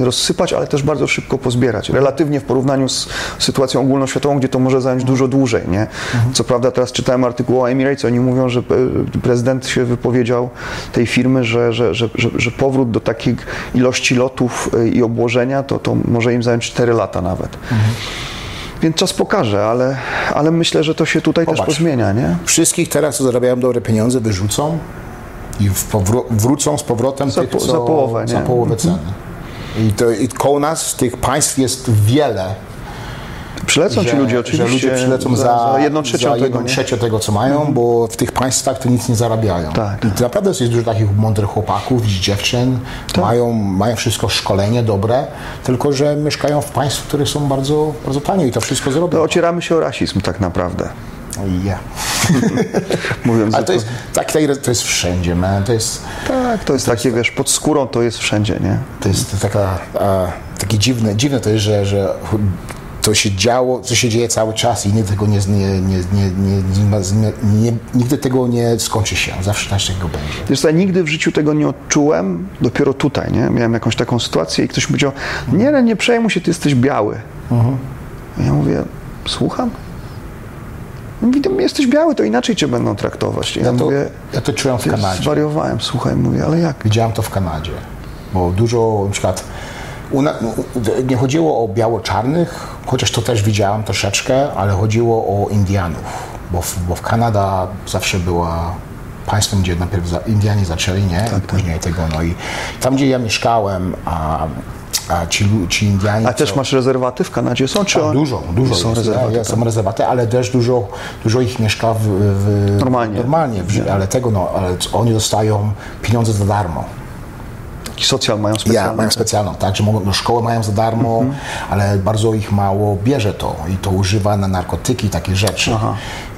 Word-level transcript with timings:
e, 0.00 0.04
rozsypać, 0.04 0.52
ale 0.52 0.66
też 0.66 0.82
bardzo 0.82 1.06
szybko 1.06 1.38
pozbierać. 1.38 1.90
Relatywnie 1.90 2.40
w 2.40 2.44
porównaniu 2.44 2.88
z 2.88 3.08
sytuacją 3.38 3.80
ogólnoświatową, 3.80 4.38
gdzie 4.38 4.48
to 4.48 4.58
może 4.58 4.80
zająć 4.80 5.04
dużo 5.04 5.28
dłużej. 5.28 5.62
Nie? 5.68 5.86
Co 6.32 6.44
prawda 6.44 6.70
teraz 6.70 6.92
czytałem 6.92 7.24
artykuł 7.24 7.62
o 7.62 7.70
Emirates, 7.70 8.04
oni 8.04 8.20
mówią, 8.20 8.48
że 8.48 8.60
e, 8.60 9.20
prezydent 9.22 9.66
się 9.66 9.84
wypowiedział 9.84 10.50
tej 10.92 11.06
firmy, 11.06 11.44
że, 11.44 11.72
że, 11.72 11.94
że, 11.94 12.08
że, 12.36 12.50
powrót 12.50 12.90
do 12.90 13.00
takiej 13.00 13.36
ilości 13.74 14.14
lotów 14.22 14.70
e, 14.78 14.88
i 14.88 15.02
obłożenia 15.02 15.62
to, 15.62 15.78
to 15.78 15.94
może 16.04 16.34
im 16.34 16.42
zająć 16.42 16.64
4 16.72 16.92
lata 16.92 17.20
nawet. 17.22 17.56
Więc 18.82 18.96
czas 18.96 19.12
pokaże, 19.12 19.64
ale, 19.66 19.96
ale 20.34 20.50
myślę, 20.50 20.84
że 20.84 20.94
to 20.94 21.06
się 21.06 21.20
tutaj 21.20 21.46
też 21.46 21.56
Popatrz. 21.56 21.76
pozmienia, 21.76 22.12
nie? 22.12 22.36
Wszystkich 22.44 22.88
teraz, 22.88 23.16
co 23.16 23.24
zarabiają 23.24 23.60
dobre 23.60 23.80
pieniądze, 23.80 24.20
wyrzucą 24.20 24.78
i 25.60 25.70
wrócą 26.30 26.78
z 26.78 26.82
powrotem 26.82 27.30
Za 27.30 27.40
tych, 27.40 27.50
po- 27.50 27.58
co, 27.58 27.66
za 27.66 27.72
połowę, 27.78 28.20
za 28.20 28.32
nie? 28.34 28.40
Mhm. 28.40 28.46
połowę 28.46 28.76
ceny. 28.76 28.98
I, 29.88 29.92
to, 29.92 30.10
I 30.10 30.28
koło 30.28 30.60
nas 30.60 30.94
tych 30.96 31.16
państw 31.16 31.58
jest 31.58 31.90
wiele. 31.90 32.54
Przylecą 33.72 34.04
ci 34.04 34.16
ludzie 34.16 34.40
oczywiście. 34.40 34.66
Że 34.66 34.72
ludzie 34.72 34.90
przylecą 34.90 35.36
za, 35.36 35.72
za 35.72 35.78
jedną 35.80 36.02
trzecią 36.02 36.28
za 36.28 36.34
tego, 36.34 36.44
jedną 36.44 36.64
trzecią 36.64 36.98
tego, 36.98 37.18
co 37.18 37.32
mają, 37.32 37.74
bo 37.74 38.06
w 38.06 38.16
tych 38.16 38.32
państwach 38.32 38.78
to 38.78 38.88
nic 38.88 39.08
nie 39.08 39.16
zarabiają. 39.16 39.72
Tak, 39.72 40.04
I 40.04 40.10
to 40.10 40.22
naprawdę 40.22 40.50
jest 40.50 40.72
dużo 40.72 40.82
takich 40.84 41.16
mądrych 41.16 41.48
chłopaków, 41.48 42.06
dziewczyn, 42.06 42.78
Tak. 43.12 43.24
mają, 43.24 43.52
mają 43.52 43.96
wszystko 43.96 44.28
szkolenie 44.28 44.82
dobre, 44.82 45.26
tylko 45.64 45.92
że 45.92 46.16
mieszkają 46.16 46.60
w 46.60 46.70
państwach, 46.70 47.06
które 47.06 47.26
są 47.26 47.48
bardzo, 47.48 47.92
bardzo 48.04 48.20
tanie 48.20 48.46
i 48.46 48.50
to 48.50 48.60
wszystko 48.60 48.92
zrobią. 48.92 49.18
To 49.18 49.22
ocieramy 49.22 49.62
się 49.62 49.76
o 49.76 49.80
rasizm 49.80 50.20
tak 50.20 50.40
naprawdę. 50.40 50.88
Yeah. 51.64 51.80
Mówiąc 53.24 53.54
Ale 53.54 53.64
to 53.64 53.72
jest, 53.72 53.86
tak, 54.12 54.32
to 54.62 54.70
jest 54.70 54.82
wszędzie, 54.82 55.34
man. 55.34 55.64
To 55.64 55.72
jest, 55.72 56.02
Tak, 56.28 56.64
to 56.64 56.72
jest 56.72 56.86
takie, 56.86 57.12
wiesz, 57.12 57.30
pod 57.30 57.50
skórą 57.50 57.86
to 57.86 58.02
jest 58.02 58.18
wszędzie, 58.18 58.58
nie? 58.60 58.78
To 59.00 59.08
jest 59.08 59.40
taka, 59.40 59.78
e, 60.00 60.32
takie 60.58 60.78
dziwne, 60.78 61.16
dziwne 61.16 61.40
to 61.40 61.50
jest, 61.50 61.64
że, 61.64 61.86
że 61.86 62.14
to 63.02 63.14
się 63.14 63.30
działo, 63.30 63.80
co 63.80 63.94
się 63.94 64.08
dzieje 64.08 64.28
cały 64.28 64.54
czas 64.54 64.86
i 64.86 64.92
nigdy 64.92 65.10
tego 65.10 65.26
nie, 65.26 65.38
nie, 65.48 65.80
nie, 65.80 65.98
nie, 67.62 67.72
nigdy 67.94 68.18
tego 68.18 68.48
nie 68.48 68.78
skończy 68.78 69.16
się. 69.16 69.32
Zawsze 69.42 69.70
coś 69.70 69.86
takiego 69.86 70.08
będzie. 70.08 70.34
Wiesz 70.48 70.60
co, 70.60 70.68
ja 70.68 70.74
nigdy 70.74 71.04
w 71.04 71.08
życiu 71.08 71.32
tego 71.32 71.54
nie 71.54 71.68
odczułem, 71.68 72.48
dopiero 72.60 72.94
tutaj, 72.94 73.32
nie? 73.32 73.50
Miałem 73.50 73.74
jakąś 73.74 73.96
taką 73.96 74.18
sytuację 74.20 74.64
i 74.64 74.68
ktoś 74.68 74.84
mi 74.84 74.88
powiedział, 74.88 75.12
nie, 75.52 75.72
nie, 75.72 75.82
nie 75.82 75.96
przejmuj 75.96 76.30
się, 76.30 76.40
ty 76.40 76.50
jesteś 76.50 76.74
biały. 76.74 77.20
A 78.38 78.42
ja 78.42 78.52
mówię, 78.52 78.82
słucham? 79.26 79.70
"No, 81.22 81.60
jesteś 81.60 81.86
biały, 81.86 82.14
to 82.14 82.22
inaczej 82.22 82.56
cię 82.56 82.68
będą 82.68 82.96
traktować. 82.96 83.56
Ja, 83.56 83.62
Ja 83.62 83.72
to, 83.72 83.84
mówię, 83.84 84.06
ja 84.34 84.40
to 84.40 84.52
czułem 84.52 84.78
w 84.78 84.86
"Ja 84.86 84.92
Kanadzie. 84.92 85.22
zwariowałem, 85.22 85.80
słuchaj, 85.80 86.16
mówię, 86.16 86.44
ale 86.44 86.58
jak? 86.60 86.76
Widziałem 86.84 87.12
to 87.12 87.22
w 87.22 87.30
Kanadzie, 87.30 87.72
bo 88.34 88.50
dużo 88.50 89.02
na 89.06 89.12
przykład 89.12 89.44
na, 90.20 90.30
u- 90.32 91.04
nie 91.08 91.16
chodziło 91.16 91.64
o 91.64 91.68
biało-czarnych, 91.68 92.68
chociaż 92.86 93.10
to 93.10 93.22
też 93.22 93.42
widziałem 93.42 93.82
troszeczkę, 93.82 94.52
ale 94.52 94.72
chodziło 94.72 95.16
o 95.16 95.48
Indianów, 95.50 96.02
bo 96.50 96.62
w, 96.62 96.78
bo 96.88 96.94
w 96.94 97.02
Kanada 97.02 97.66
zawsze 97.86 98.18
była 98.18 98.74
państwem, 99.26 99.62
gdzie 99.62 99.76
najpierw 99.76 100.08
za, 100.08 100.18
Indianie 100.18 100.64
zaczęli, 100.64 101.02
nie? 101.02 101.20
Tak, 101.30 101.38
I 101.38 101.46
później 101.46 101.78
tego, 101.80 101.98
no 102.14 102.22
i 102.22 102.34
tam, 102.80 102.94
gdzie 102.96 103.06
ja 103.06 103.18
mieszkałem, 103.18 103.96
a, 104.04 104.46
a 105.08 105.26
ci, 105.26 105.48
ci 105.68 105.86
Indianie... 105.86 106.28
A 106.28 106.32
też 106.32 106.56
masz 106.56 106.72
rezerwaty 106.72 107.24
w 107.24 107.30
Kanadzie? 107.30 107.68
Są 107.68 107.84
czy 107.84 107.94
tak, 107.94 108.04
on- 108.04 108.12
dużo, 108.12 108.42
dużo 108.52 108.74
są 108.74 108.88
jest, 108.88 108.98
rezerwaty? 108.98 109.32
ja, 109.36 109.44
są 109.44 109.64
rezerwaty, 109.64 110.06
ale 110.06 110.26
też 110.26 110.50
dużo, 110.50 110.88
dużo 111.22 111.40
ich 111.40 111.58
mieszka 111.58 111.94
w, 111.94 112.00
w 112.02 112.76
Normalnie. 112.80 113.16
normalnie 113.18 113.62
w, 113.62 113.90
ale 113.92 114.08
tego, 114.08 114.30
no, 114.30 114.48
ale 114.56 114.68
oni 114.92 115.12
dostają 115.12 115.72
pieniądze 116.02 116.32
za 116.32 116.44
darmo. 116.44 116.84
Taki 117.92 118.04
socjal 118.04 118.38
mają 118.40 118.54
specjalny. 118.54 118.90
Ja, 118.90 118.96
mają 118.96 119.10
specjalną, 119.10 119.54
tak, 119.54 119.76
że 119.76 119.84
mogą, 119.84 120.00
no, 120.04 120.12
szkołę 120.12 120.42
mają 120.42 120.62
za 120.62 120.72
darmo, 120.72 121.18
Mhm. 121.18 121.38
ale 121.70 121.98
bardzo 121.98 122.34
ich 122.34 122.52
mało 122.52 122.96
bierze 123.04 123.34
to 123.34 123.56
i 123.74 123.76
to 123.76 123.90
używa 123.90 124.36
na 124.36 124.48
narkotyki, 124.48 125.08
takie 125.08 125.36
rzeczy. 125.36 125.70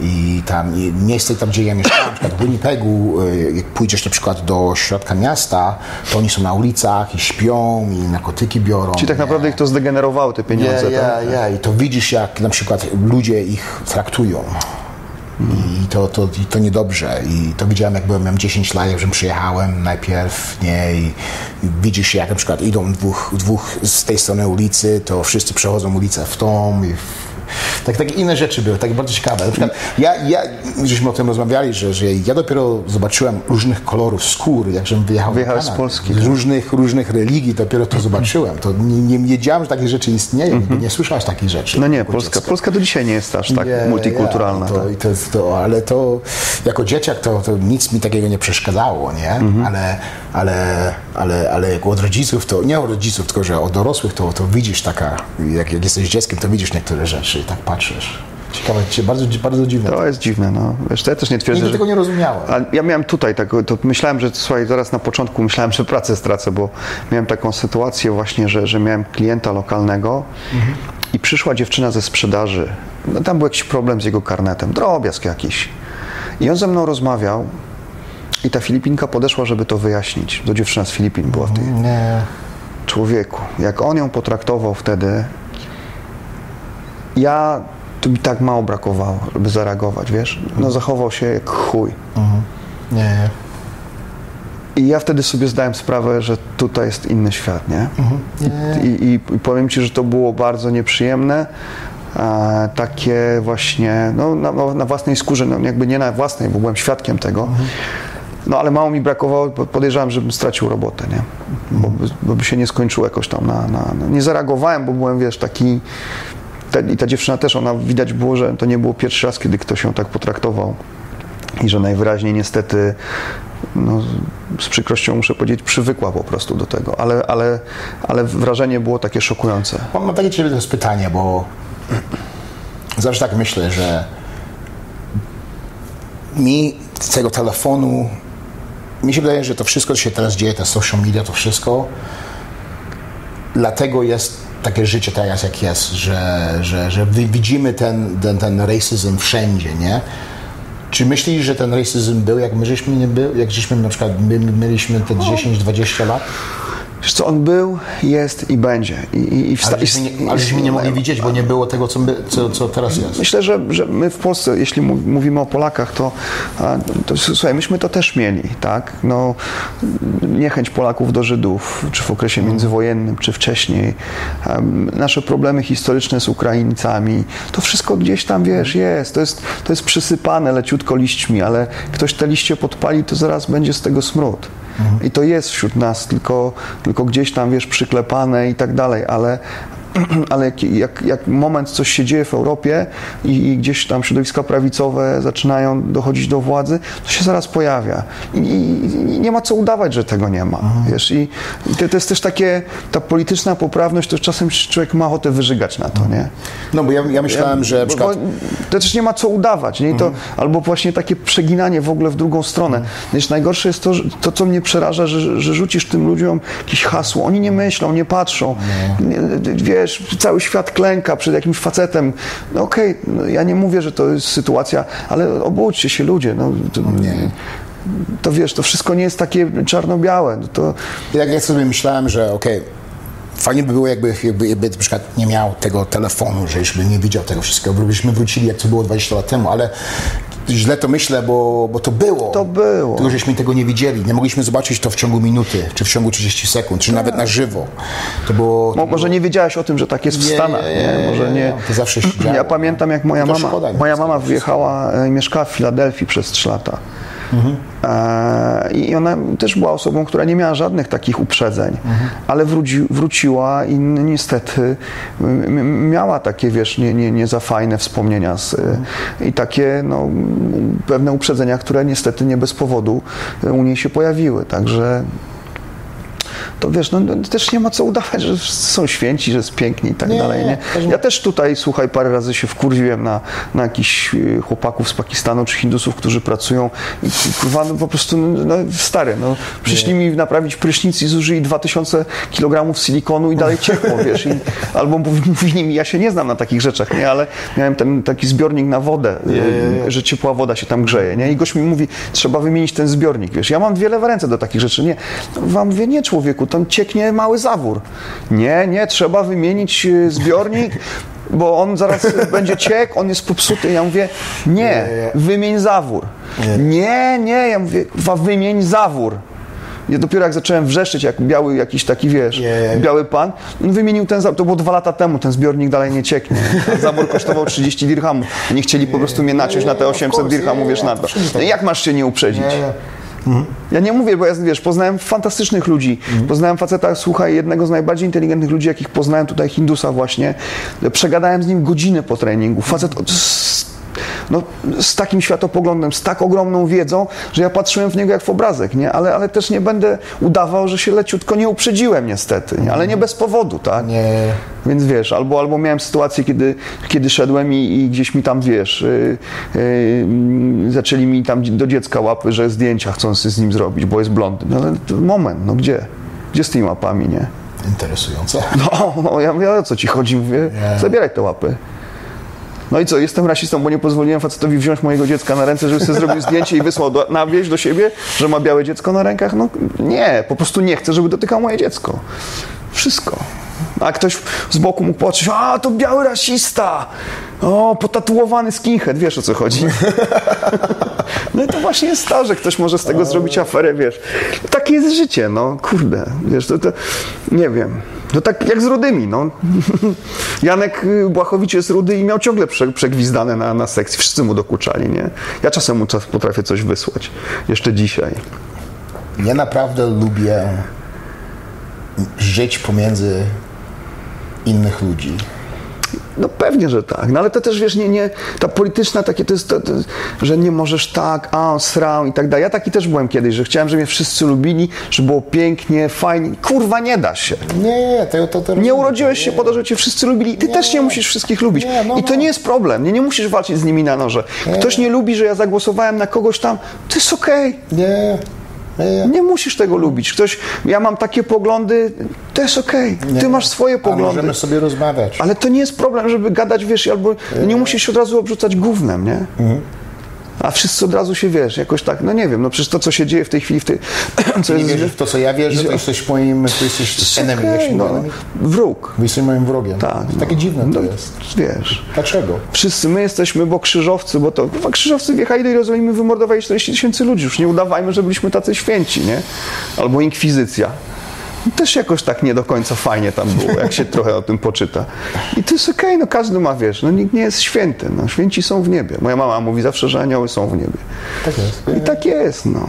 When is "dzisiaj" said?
42.81-43.05, 407.73-408.15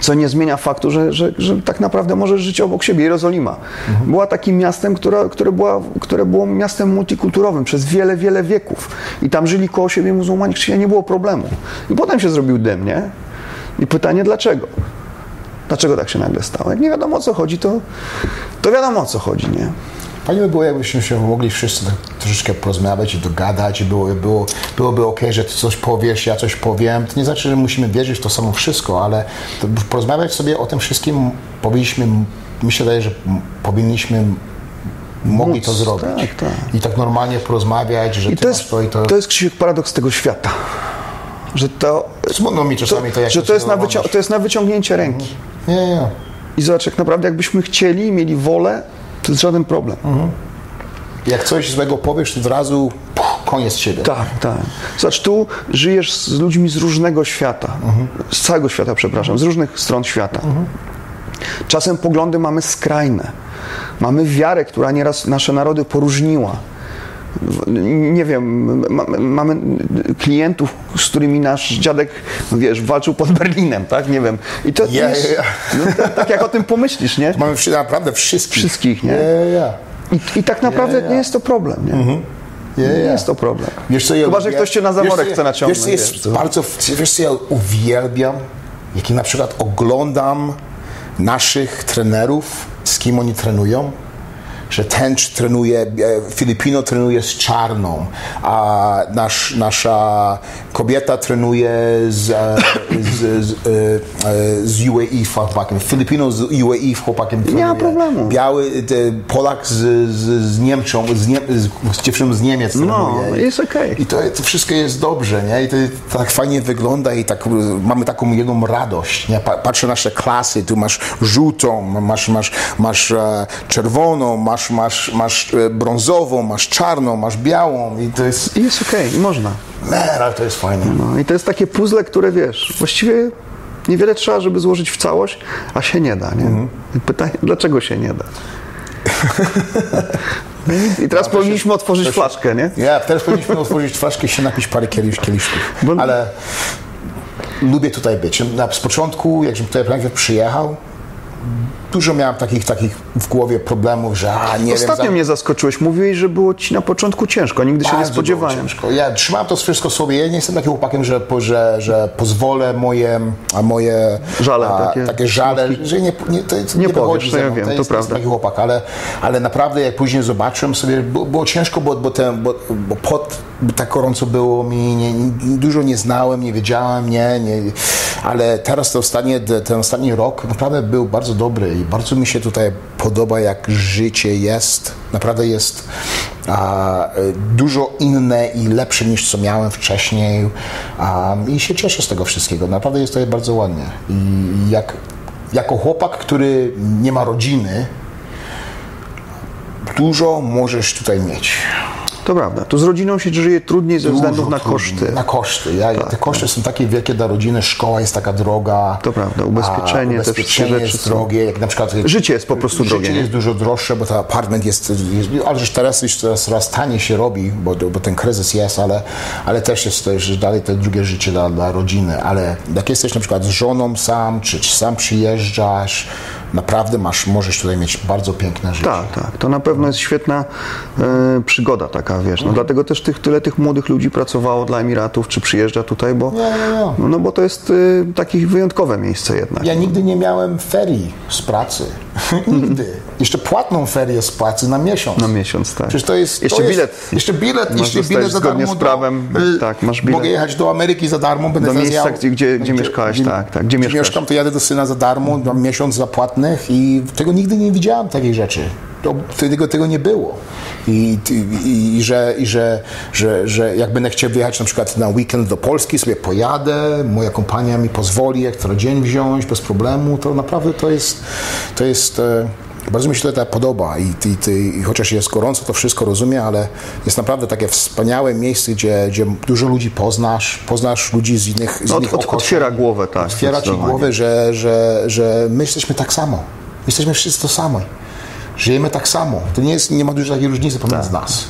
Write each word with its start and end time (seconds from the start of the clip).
Co 0.00 0.14
nie 0.14 0.28
zmienia 0.28 0.56
faktu, 0.56 0.90
że, 0.90 1.12
że, 1.12 1.32
że 1.38 1.62
tak 1.62 1.80
naprawdę 1.80 2.16
możesz 2.16 2.40
żyć 2.40 2.60
obok 2.60 2.82
siebie. 2.82 3.04
Jerozolima 3.04 3.56
była 4.06 4.26
takim 4.26 4.58
miastem, 4.58 4.94
które, 4.94 5.28
które, 5.30 5.52
była, 5.52 5.80
które 6.00 6.26
było 6.26 6.46
miastem 6.46 6.94
multikulturowym 6.94 7.64
przez 7.64 7.84
wiele, 7.84 8.16
wiele 8.16 8.42
wieków. 8.42 8.90
I 9.22 9.30
tam 9.30 9.46
żyli 9.46 9.68
koło 9.68 9.88
siebie 9.88 10.12
muzułmanie, 10.12 10.54
chrześcijanie, 10.54 10.80
nie 10.80 10.88
było 10.88 11.02
problemu. 11.02 11.48
I 11.90 11.94
potem 11.94 12.20
się 12.20 12.30
zrobił 12.30 12.58
dym, 12.58 12.84
nie? 12.84 13.02
I 13.78 13.86
pytanie 13.86 14.24
dlaczego? 14.24 14.66
Dlaczego 15.68 15.96
tak 15.96 16.08
się 16.10 16.18
nagle 16.18 16.42
stało? 16.42 16.70
Jak 16.70 16.80
nie 16.80 16.90
wiadomo 16.90 17.16
o 17.16 17.20
co 17.20 17.34
chodzi, 17.34 17.58
to, 17.58 17.72
to 18.62 18.72
wiadomo 18.72 19.00
o 19.00 19.06
co 19.06 19.18
chodzi, 19.18 19.48
nie? 19.48 19.72
Fajnie 20.24 20.42
by 20.42 20.48
było, 20.48 20.64
jakbyśmy 20.64 21.02
się 21.02 21.20
mogli 21.20 21.50
wszyscy 21.50 21.84
tak 21.86 21.94
troszeczkę 22.18 22.54
porozmawiać 22.54 23.14
i 23.14 23.18
dogadać 23.18 23.80
i 23.80 23.84
było, 23.84 24.06
było, 24.06 24.46
byłoby 24.76 25.06
ok, 25.06 25.20
że 25.30 25.44
ty 25.44 25.54
coś 25.54 25.76
powiesz, 25.76 26.26
ja 26.26 26.36
coś 26.36 26.56
powiem. 26.56 27.06
To 27.06 27.12
nie 27.16 27.24
znaczy, 27.24 27.48
że 27.48 27.56
musimy 27.56 27.88
wierzyć 27.88 28.18
w 28.18 28.22
to 28.22 28.30
samo 28.30 28.52
wszystko, 28.52 29.04
ale 29.04 29.24
porozmawiać 29.90 30.34
sobie 30.34 30.58
o 30.58 30.66
tym 30.66 30.78
wszystkim 30.78 31.30
powinniśmy, 31.62 32.06
mi 32.62 32.72
się 32.72 32.84
wydaje, 32.84 33.02
że 33.02 33.10
powinniśmy 33.62 34.24
mogli 35.24 35.54
Móc, 35.54 35.64
to 35.64 35.72
zrobić. 35.72 36.02
tak, 36.16 36.34
tak. 36.34 36.74
I 36.74 36.80
tak 36.80 36.96
normalnie 36.96 37.38
porozmawiać, 37.38 38.14
że 38.14 38.30
I 38.32 38.36
to 38.36 38.48
jest, 38.48 38.70
to 38.70 38.82
i 38.82 38.88
to. 38.88 39.02
to 39.02 39.16
jest 39.16 39.28
Krzysiek 39.28 39.56
paradoks 39.56 39.92
tego 39.92 40.10
świata. 40.10 40.50
Że 41.54 41.68
to, 41.68 42.08
Smutno 42.32 42.64
mi 42.64 42.76
czasami 42.76 43.12
to, 43.12 43.20
jak 43.20 43.30
że 43.30 43.42
to 43.42 43.54
jest, 43.54 43.66
na 43.66 43.76
to 44.12 44.18
jest 44.18 44.30
na 44.30 44.38
wyciągnięcie 44.38 44.96
ręki. 44.96 45.26
Nie, 45.68 45.74
nie. 45.74 46.08
I 46.56 46.62
zobacz, 46.62 46.86
jak 46.86 46.98
naprawdę 46.98 47.28
jakbyśmy 47.28 47.62
chcieli, 47.62 48.12
mieli 48.12 48.36
wolę, 48.36 48.82
to 49.22 49.32
jest 49.32 49.42
żaden 49.42 49.64
problem. 49.64 49.96
Jak 51.26 51.44
coś 51.44 51.70
złego 51.70 51.98
powiesz, 51.98 52.34
to 52.34 52.40
od 52.40 52.46
razu 52.46 52.92
puh, 53.14 53.44
koniec 53.44 53.76
siebie. 53.76 54.02
Tak, 54.02 54.38
tak. 54.40 54.58
Zobacz, 54.98 55.20
tu 55.20 55.46
żyjesz 55.70 56.12
z 56.12 56.40
ludźmi 56.40 56.68
z 56.68 56.76
różnego 56.76 57.24
świata. 57.24 57.76
Z 58.30 58.40
całego 58.40 58.68
świata, 58.68 58.94
przepraszam, 58.94 59.38
z 59.38 59.42
różnych 59.42 59.80
stron 59.80 60.04
świata. 60.04 60.40
Czasem 61.68 61.98
poglądy 61.98 62.38
mamy 62.38 62.62
skrajne. 62.62 63.32
Mamy 64.00 64.24
wiarę, 64.24 64.64
która 64.64 64.90
nieraz 64.90 65.26
nasze 65.26 65.52
narody 65.52 65.84
poróżniła. 65.84 66.56
Nie 68.12 68.24
wiem, 68.24 68.66
ma, 68.94 69.04
mamy 69.18 69.56
klientów, 70.18 70.74
z 70.96 71.08
którymi 71.08 71.40
nasz 71.40 71.70
dziadek, 71.70 72.10
wiesz, 72.52 72.82
walczył 72.82 73.14
pod 73.14 73.32
Berlinem, 73.32 73.86
tak? 73.86 74.08
Nie 74.08 74.20
wiem. 74.20 74.38
I 74.64 74.72
to, 74.72 74.84
Ja, 74.90 75.08
jest, 75.10 75.30
ja. 75.36 75.42
No, 75.78 75.92
tak, 75.96 76.14
tak 76.14 76.30
jak 76.30 76.42
o 76.42 76.48
tym 76.48 76.64
pomyślisz, 76.64 77.18
nie? 77.18 77.34
Mamy 77.38 77.54
naprawdę 77.72 78.12
wszystkich. 78.12 78.58
Wszystkich, 78.58 79.02
nie? 79.02 79.12
Ja. 79.54 79.72
I, 80.12 80.38
i 80.38 80.42
tak 80.42 80.62
naprawdę 80.62 81.02
nie 81.02 81.14
jest 81.16 81.32
to 81.32 81.40
problem, 81.40 81.86
nie? 81.86 81.92
Ja, 82.84 82.88
Nie 82.92 82.98
ja. 82.98 83.12
jest 83.12 83.26
to 83.26 83.34
problem. 83.34 83.70
Wiesz, 83.90 84.06
co 84.06 84.14
ja 84.14 84.24
Chyba, 84.24 84.40
że 84.40 84.52
ktoś 84.52 84.70
cię 84.70 84.80
na 84.80 84.92
Wiesz, 84.92 84.96
zaworek 85.04 85.26
ja- 85.26 85.32
chce 85.32 85.44
naciągnąć. 85.44 85.78
Wiesz, 85.78 85.84
co 85.84 85.90
jest 85.90 86.14
wiesz, 86.24 86.28
bardzo, 86.34 86.62
wiesz, 86.98 87.10
co 87.12 87.22
ja 87.22 87.30
uwielbiam? 87.48 88.34
Jak 88.96 89.10
na 89.10 89.22
przykład 89.22 89.54
oglądam 89.58 90.52
naszych 91.18 91.84
trenerów, 91.84 92.66
z 92.84 92.98
kim 92.98 93.18
oni 93.18 93.34
trenują, 93.34 93.90
że 94.70 94.84
ten 94.84 95.16
czy 95.16 95.34
trenuje, 95.34 95.80
e, 95.80 95.86
Filipino 96.30 96.82
trenuje 96.82 97.22
z 97.22 97.26
czarną, 97.36 98.06
a 98.42 98.96
nasz, 99.14 99.54
nasza 99.56 100.38
kobieta 100.72 101.16
trenuje 101.16 101.70
z, 102.08 102.30
e, 102.30 102.56
z, 103.02 103.44
z, 103.46 103.52
e, 103.52 103.56
z 104.66 104.88
UAE 104.88 105.24
chłopakiem, 105.34 105.80
Filipino 105.80 106.32
z 106.32 106.40
UAE 106.62 106.94
chłopakiem 107.04 107.42
trenuje. 107.42 107.66
ma 107.66 107.74
problemu. 107.74 108.28
Biały 108.28 108.70
Polak 109.28 109.66
z, 109.66 109.74
z, 110.10 110.42
z 110.52 110.58
Niemczą, 110.60 111.06
z, 111.16 111.28
Nie, 111.28 111.40
z, 111.92 112.02
dziewczyną 112.02 112.34
z 112.34 112.40
Niemiec 112.42 112.74
No, 112.74 113.10
trenuje. 113.16 113.42
jest 113.44 113.60
okej. 113.60 114.02
I 114.02 114.06
to, 114.06 114.16
to 114.36 114.42
wszystko 114.42 114.74
jest 114.74 115.00
dobrze, 115.00 115.42
nie? 115.42 115.62
I 115.64 115.68
to 115.68 115.76
tak 116.18 116.30
fajnie 116.30 116.60
wygląda 116.62 117.14
i 117.14 117.24
tak, 117.24 117.44
mamy 117.84 118.04
taką 118.04 118.32
jedną 118.32 118.66
radość, 118.66 119.28
nie? 119.28 119.40
Pa- 119.40 119.56
Patrzę 119.58 119.86
na 119.86 119.92
nasze 119.98 120.10
klasy, 120.10 120.64
tu 120.64 120.76
masz 120.76 121.00
żółtą, 121.22 121.82
masz, 121.82 122.28
masz, 122.28 122.52
masz 122.78 123.14
czerwoną, 123.68 124.36
masz 124.36 124.57
masz, 124.58 124.70
masz, 124.70 125.12
masz 125.14 125.54
e, 125.54 125.70
brązową, 125.70 126.42
masz 126.42 126.68
czarną, 126.68 127.16
masz 127.16 127.36
białą 127.36 127.98
i 127.98 128.06
to 128.12 128.24
jest... 128.24 128.56
I 128.56 128.62
jest 128.62 128.82
okej, 128.82 129.10
można. 129.18 129.50
Man, 129.82 130.08
ale 130.22 130.34
to 130.34 130.44
jest 130.44 130.60
fajne. 130.60 130.84
No 130.98 131.18
i 131.18 131.24
to 131.24 131.32
jest 131.32 131.46
takie 131.46 131.66
puzzle, 131.66 132.04
które 132.04 132.32
wiesz, 132.32 132.74
właściwie 132.78 133.30
niewiele 133.88 134.14
trzeba, 134.14 134.40
żeby 134.40 134.60
złożyć 134.60 134.90
w 134.90 134.96
całość, 134.96 135.38
a 135.74 135.82
się 135.82 136.00
nie 136.00 136.16
da, 136.16 136.30
nie? 136.34 136.44
Mhm. 136.46 136.68
Pytanie, 137.06 137.32
dlaczego 137.42 137.80
się 137.80 137.96
nie 137.98 138.14
da? 138.14 138.24
No 140.66 140.74
i- 141.04 141.08
teraz 141.08 141.28
powinniśmy 141.28 141.72
otworzyć 141.72 142.08
flaszkę, 142.08 142.54
nie? 142.54 142.70
Ja, 142.76 143.00
teraz 143.00 143.22
powinniśmy 143.22 143.58
otworzyć 143.58 143.96
flaszkę 143.96 144.26
i 144.26 144.28
się 144.28 144.42
napić 144.42 144.68
parę 144.68 144.86
kielisz, 144.86 145.20
kieliszków. 145.20 145.58
Bo- 145.82 146.02
Ale 146.02 146.26
lubię 147.62 147.90
tutaj 147.90 148.16
być. 148.16 148.42
Na, 148.56 148.72
z 148.72 148.80
początku, 148.80 149.44
jak 149.44 149.56
tutaj 149.56 149.84
najpierw 149.88 150.14
przyjechał, 150.14 150.76
dużo 151.92 152.14
miałem 152.14 152.34
takich, 152.36 152.64
takich 152.64 152.96
w 153.16 153.28
głowie 153.28 153.60
problemów, 153.60 154.18
że 154.18 154.32
a, 154.32 154.56
nie 154.58 154.74
Ostatnio 154.74 154.96
wiem... 154.96 155.06
za- 155.06 155.12
mnie 155.12 155.24
zaskoczyłeś, 155.24 155.80
mówiłeś, 155.80 156.16
że 156.16 156.28
było 156.28 156.54
ci 156.54 156.74
na 156.74 156.80
początku 156.80 157.26
ciężko, 157.26 157.64
nigdy 157.64 157.84
się 157.84 157.96
nie 157.98 158.06
spodziewałem. 158.06 158.56
ciężko. 158.60 158.90
Ja 158.90 159.10
trzymam 159.10 159.46
to 159.46 159.56
wszystko 159.56 159.90
sobie. 159.90 160.18
Ja 160.18 160.28
nie 160.28 160.36
jestem 160.36 160.54
takim 160.54 160.70
chłopakiem, 160.70 161.04
że, 161.04 161.20
że, 161.38 161.76
że 161.78 162.08
pozwolę 162.16 162.72
moje, 162.72 163.20
a 163.54 163.62
moje 163.62 164.18
Żale 164.40 164.68
a, 164.68 164.86
takie. 164.86 165.04
takie 165.06 165.28
żale, 165.28 165.68
że 165.82 166.00
nie, 166.00 166.12
nie, 166.28 166.42
to, 166.42 166.56
to 166.72 166.78
Nie 166.78 166.86
nie, 166.86 166.92
powiesz, 166.94 166.94
wychodzi 166.94 167.30
to 167.30 167.38
ja 167.38 167.50
wiem, 167.50 167.66
to 167.66 167.72
jest, 167.72 167.90
prawda. 167.90 168.14
taki 168.14 168.26
chłopak, 168.26 168.58
ale, 168.58 168.80
ale 169.22 169.40
naprawdę 169.40 169.80
jak 169.80 169.96
później 169.96 170.22
zobaczyłem 170.22 170.74
sobie, 170.74 171.00
było, 171.02 171.26
było 171.26 171.44
ciężko, 171.44 171.80
bo, 171.80 171.96
bo, 171.96 172.10
ten, 172.10 172.42
bo, 172.42 172.54
bo 172.70 172.96
tak 173.76 173.88
gorąco 173.88 174.26
było 174.26 174.64
mi, 174.64 174.96
nie, 174.96 175.12
dużo 175.58 175.82
nie 175.82 175.96
znałem, 175.96 176.40
nie 176.44 176.52
wiedziałem, 176.52 177.10
nie, 177.10 177.40
nie, 177.40 177.62
ale 178.24 178.58
teraz 178.58 178.92
to 178.92 178.98
ostatnie, 178.98 179.40
ten 179.40 179.78
ostatni 179.80 180.14
rok 180.14 180.44
naprawdę 180.44 180.82
był 180.82 181.04
bardzo 181.04 181.34
dobry 181.34 181.77
i 181.80 181.84
bardzo 181.84 182.16
mi 182.16 182.26
się 182.26 182.40
tutaj 182.40 182.72
podoba, 182.98 183.40
jak 183.40 183.70
życie 183.70 184.36
jest. 184.36 184.94
Naprawdę 185.12 185.46
jest 185.46 185.88
a, 186.48 187.08
dużo 187.56 187.90
inne 187.98 188.48
i 188.48 188.68
lepsze 188.68 189.04
niż 189.04 189.30
co 189.30 189.38
miałem 189.38 189.70
wcześniej 189.70 190.50
a, 190.98 191.36
i 191.48 191.60
się 191.60 191.74
cieszę 191.74 192.02
z 192.02 192.08
tego 192.08 192.24
wszystkiego. 192.24 192.66
Naprawdę 192.66 193.00
jest 193.00 193.14
to 193.14 193.26
bardzo 193.26 193.54
ładnie. 193.54 193.84
I 194.10 194.14
jak, 194.70 194.96
jako 195.52 195.76
chłopak, 195.76 196.18
który 196.18 196.72
nie 196.76 197.12
ma 197.12 197.24
rodziny, 197.24 197.86
dużo 199.96 200.40
możesz 200.40 200.94
tutaj 200.94 201.20
mieć. 201.20 201.52
To 202.28 202.34
prawda. 202.34 202.64
Tu 202.64 202.78
z 202.78 202.82
rodziną 202.82 203.18
się 203.18 203.30
żyje 203.32 203.60
trudniej 203.60 204.00
ze 204.00 204.10
względu 204.10 204.50
na 204.50 204.58
trudniej. 204.58 204.72
koszty. 204.72 205.12
Na 205.12 205.24
koszty. 205.24 205.74
Ja, 205.74 205.94
te 205.94 206.16
koszty 206.16 206.48
są 206.48 206.62
takie 206.62 206.86
wielkie 206.86 207.14
dla 207.14 207.26
rodziny, 207.26 207.62
szkoła 207.62 208.00
jest 208.00 208.14
taka 208.14 208.32
droga. 208.32 208.98
To 209.02 209.12
prawda, 209.12 209.44
ubezpieczenie, 209.44 210.20
a, 210.20 210.24
te 210.24 210.30
ubezpieczenie 210.30 210.68
rzeczy 210.68 210.82
jest 210.82 211.04
drogie, 211.04 211.44
jak 211.44 211.60
na 211.60 211.66
przykład... 211.66 211.92
Życie 212.04 212.34
jest 212.34 212.46
po 212.46 212.56
prostu 212.56 212.84
drogie, 212.84 213.06
Życie 213.06 213.18
jest 213.18 213.30
dużo 213.30 213.54
droższe, 213.54 213.96
bo 213.96 214.06
ten 214.06 214.16
apartment 214.16 214.64
jest, 214.64 214.90
jest 214.90 215.28
ale 215.46 215.60
już 215.60 215.70
teraz 215.70 216.02
już 216.02 216.16
teraz 216.16 216.44
coraz 216.44 216.70
taniej 216.70 217.00
się 217.00 217.16
robi, 217.16 217.52
bo, 217.52 217.74
bo 217.74 218.00
ten 218.00 218.14
kryzys 218.14 218.54
jest, 218.54 218.78
ale, 218.78 219.02
ale 219.46 219.62
też 219.62 219.86
jest 219.86 220.04
to 220.04 220.12
już 220.12 220.36
dalej 220.36 220.62
to 220.62 220.74
drugie 220.74 221.04
życie 221.04 221.32
dla, 221.32 221.50
dla 221.50 221.72
rodziny, 221.72 222.22
ale 222.22 222.56
jak 222.74 222.88
jesteś 222.88 223.14
na 223.14 223.20
przykład 223.20 223.44
z 223.44 223.48
żoną 223.48 223.96
sam, 223.96 224.40
czy, 224.40 224.60
czy 224.60 224.76
sam 224.76 224.96
przyjeżdżasz, 224.96 226.08
naprawdę 226.54 226.98
masz, 226.98 227.26
możesz 227.26 227.60
tutaj 227.60 227.76
mieć 227.76 227.96
bardzo 227.96 228.32
piękne 228.32 228.74
życie. 228.74 228.84
Tak, 228.90 229.12
tak. 229.24 229.36
To 229.38 229.48
na 229.48 229.60
pewno 229.60 229.86
jest 229.86 229.98
świetna 229.98 230.44
e, 231.00 231.04
przygoda 231.46 231.88
taka, 231.88 232.18
wiesz. 232.18 232.42
No, 232.44 232.52
dlatego 232.52 232.84
też 232.84 233.02
tych, 233.02 233.18
tyle 233.18 233.40
tych 233.40 233.58
młodych 233.58 233.88
ludzi 233.88 234.10
pracowało 234.10 234.64
dla 234.64 234.78
Emiratów, 234.80 235.28
czy 235.28 235.40
przyjeżdża 235.40 235.82
tutaj, 235.82 236.14
bo, 236.14 236.30
Nie, 236.30 236.38
nie, 236.38 236.48
nie. 236.98 237.08
no, 237.08 237.18
bo 237.18 237.32
to 237.32 237.42
jest 237.42 237.70
y, 237.70 238.06
takie 238.14 238.46
wyjątkowe 238.46 238.98
miejsce 238.98 239.36
jednak. 239.36 239.64
Ja 239.64 239.74
nigdy 239.74 240.02
nie 240.02 240.16
miałem 240.16 240.58
ferii 240.58 241.12
z 241.28 241.42
pracy. 241.42 241.84
nigdy. 242.46 242.86
Jeszcze 243.20 243.38
płatną 243.38 243.86
ferię 243.86 244.22
z 244.22 244.30
pracy 244.30 244.68
na 244.68 244.78
miesiąc. 244.78 245.18
Na 245.18 245.28
miesiąc, 245.28 245.74
tak. 245.74 245.88
Przecież 245.88 246.06
to 246.06 246.14
jest. 246.14 246.42
Jeszcze 246.42 246.56
to 246.56 246.62
jest, 246.62 246.74
bilet. 246.74 247.08
Jeszcze 247.12 247.32
bilet, 247.32 247.70
Masz 247.70 247.94
jeszcze 247.94 248.08
bilet 248.14 248.32
za 248.32 248.40
darmo. 248.40 248.66
z 248.66 248.76
prawem, 248.76 249.28
do, 249.32 249.40
y, 249.40 249.58
tak, 249.58 249.82
masz 249.82 250.00
bilet. 250.00 250.12
Mogę 250.14 250.28
jechać 250.28 250.56
do 250.56 250.70
Ameryki 250.70 251.08
za 251.08 251.18
darmo, 251.18 251.50
będę 251.50 251.68
Do 251.74 251.74
miejsca, 251.80 251.94
jał- 252.08 252.18
gdzie- 252.18 252.30
gdzie- 252.30 252.58
gdzie 252.58 252.72
mieszkałeś, 252.74 253.22
tak, 253.24 253.50
tak, 253.50 253.66
gdzie 253.66 253.78
mieszkasz. 253.78 253.94
mieszkam, 253.94 254.26
to 254.26 254.34
jadę 254.34 254.50
do 254.50 254.60
syna 254.60 254.86
za 254.86 254.94
darmo, 254.94 255.38
mam 255.44 255.62
miesiąc 255.62 255.94
za 255.94 256.06
płatnych 256.38 256.70
i 256.70 257.02
tego 257.16 257.32
nigdy 257.32 257.56
nie 257.56 257.72
widziałem 257.72 258.08
takiej 258.08 258.34
rzeczy. 258.34 258.60
To, 259.02 259.14
tego, 259.36 259.68
tego 259.68 259.86
nie 259.86 259.98
było. 259.98 260.36
I, 260.88 261.18
i, 261.30 261.96
i, 261.98 262.02
że, 262.02 262.34
i 262.38 262.46
że, 262.46 262.82
że, 263.12 263.48
że 263.48 263.76
jak 263.76 263.92
będę 263.92 264.10
chciał 264.10 264.30
wyjechać 264.30 264.60
na 264.60 264.66
przykład 264.66 264.96
na 264.96 265.08
weekend 265.08 265.48
do 265.48 265.56
Polski, 265.56 265.98
sobie 265.98 266.16
pojadę, 266.16 267.04
moja 267.04 267.30
kompania 267.30 267.78
mi 267.78 267.88
pozwoli 267.88 268.42
jak 268.42 268.56
co 268.56 268.74
dzień 268.74 269.02
wziąć 269.02 269.46
bez 269.46 269.60
problemu, 269.60 270.18
to 270.18 270.34
naprawdę 270.34 270.74
to 270.74 270.90
jest, 270.90 271.24
to 271.76 271.84
jest 271.84 272.18
e, 272.18 272.48
bardzo 272.90 273.08
mi 273.08 273.16
się 273.16 273.22
to 273.22 273.32
tak 273.32 273.50
podoba 273.50 273.98
I, 273.98 274.02
i, 274.48 274.50
i, 274.78 274.82
chociaż 274.82 275.12
jest 275.12 275.28
gorąco, 275.28 275.64
to 275.64 275.72
wszystko 275.72 276.04
rozumiem, 276.04 276.44
ale 276.44 276.68
jest 277.06 277.16
naprawdę 277.16 277.46
takie 277.46 277.68
wspaniałe 277.68 278.34
miejsce, 278.34 278.72
gdzie, 278.72 279.06
gdzie 279.10 279.26
dużo 279.46 279.68
ludzi 279.68 279.90
poznasz, 279.90 280.58
poznasz 280.58 281.12
ludzi 281.12 281.38
z 281.38 281.46
innych, 281.46 281.82
z 281.84 281.90
No, 281.90 281.98
innych 281.98 282.14
od- 282.14 282.26
otwiera 282.26 282.70
głowę, 282.70 283.06
tak, 283.06 283.26
Otwiera 283.26 283.62
ci 283.62 283.70
głowę, 283.70 284.12
że, 284.12 284.54
że, 284.54 285.02
że 285.06 285.46
my 285.50 285.64
jesteśmy 285.64 285.94
tak 285.94 286.12
samo. 286.12 286.42
Jesteśmy 286.86 287.14
wszyscy 287.14 287.42
to 287.42 287.48
samo. 287.48 287.80
Żyjemy 288.56 288.90
tak 288.90 289.08
samo. 289.08 289.40
To 289.54 289.60
nie, 289.60 289.72
jest, 289.72 289.90
nie 289.90 290.04
ma 290.04 290.12
dużej 290.14 290.32
takiej 290.36 290.48
różnicy 290.48 290.78
pomiędzy 290.78 291.12
nas. 291.12 291.44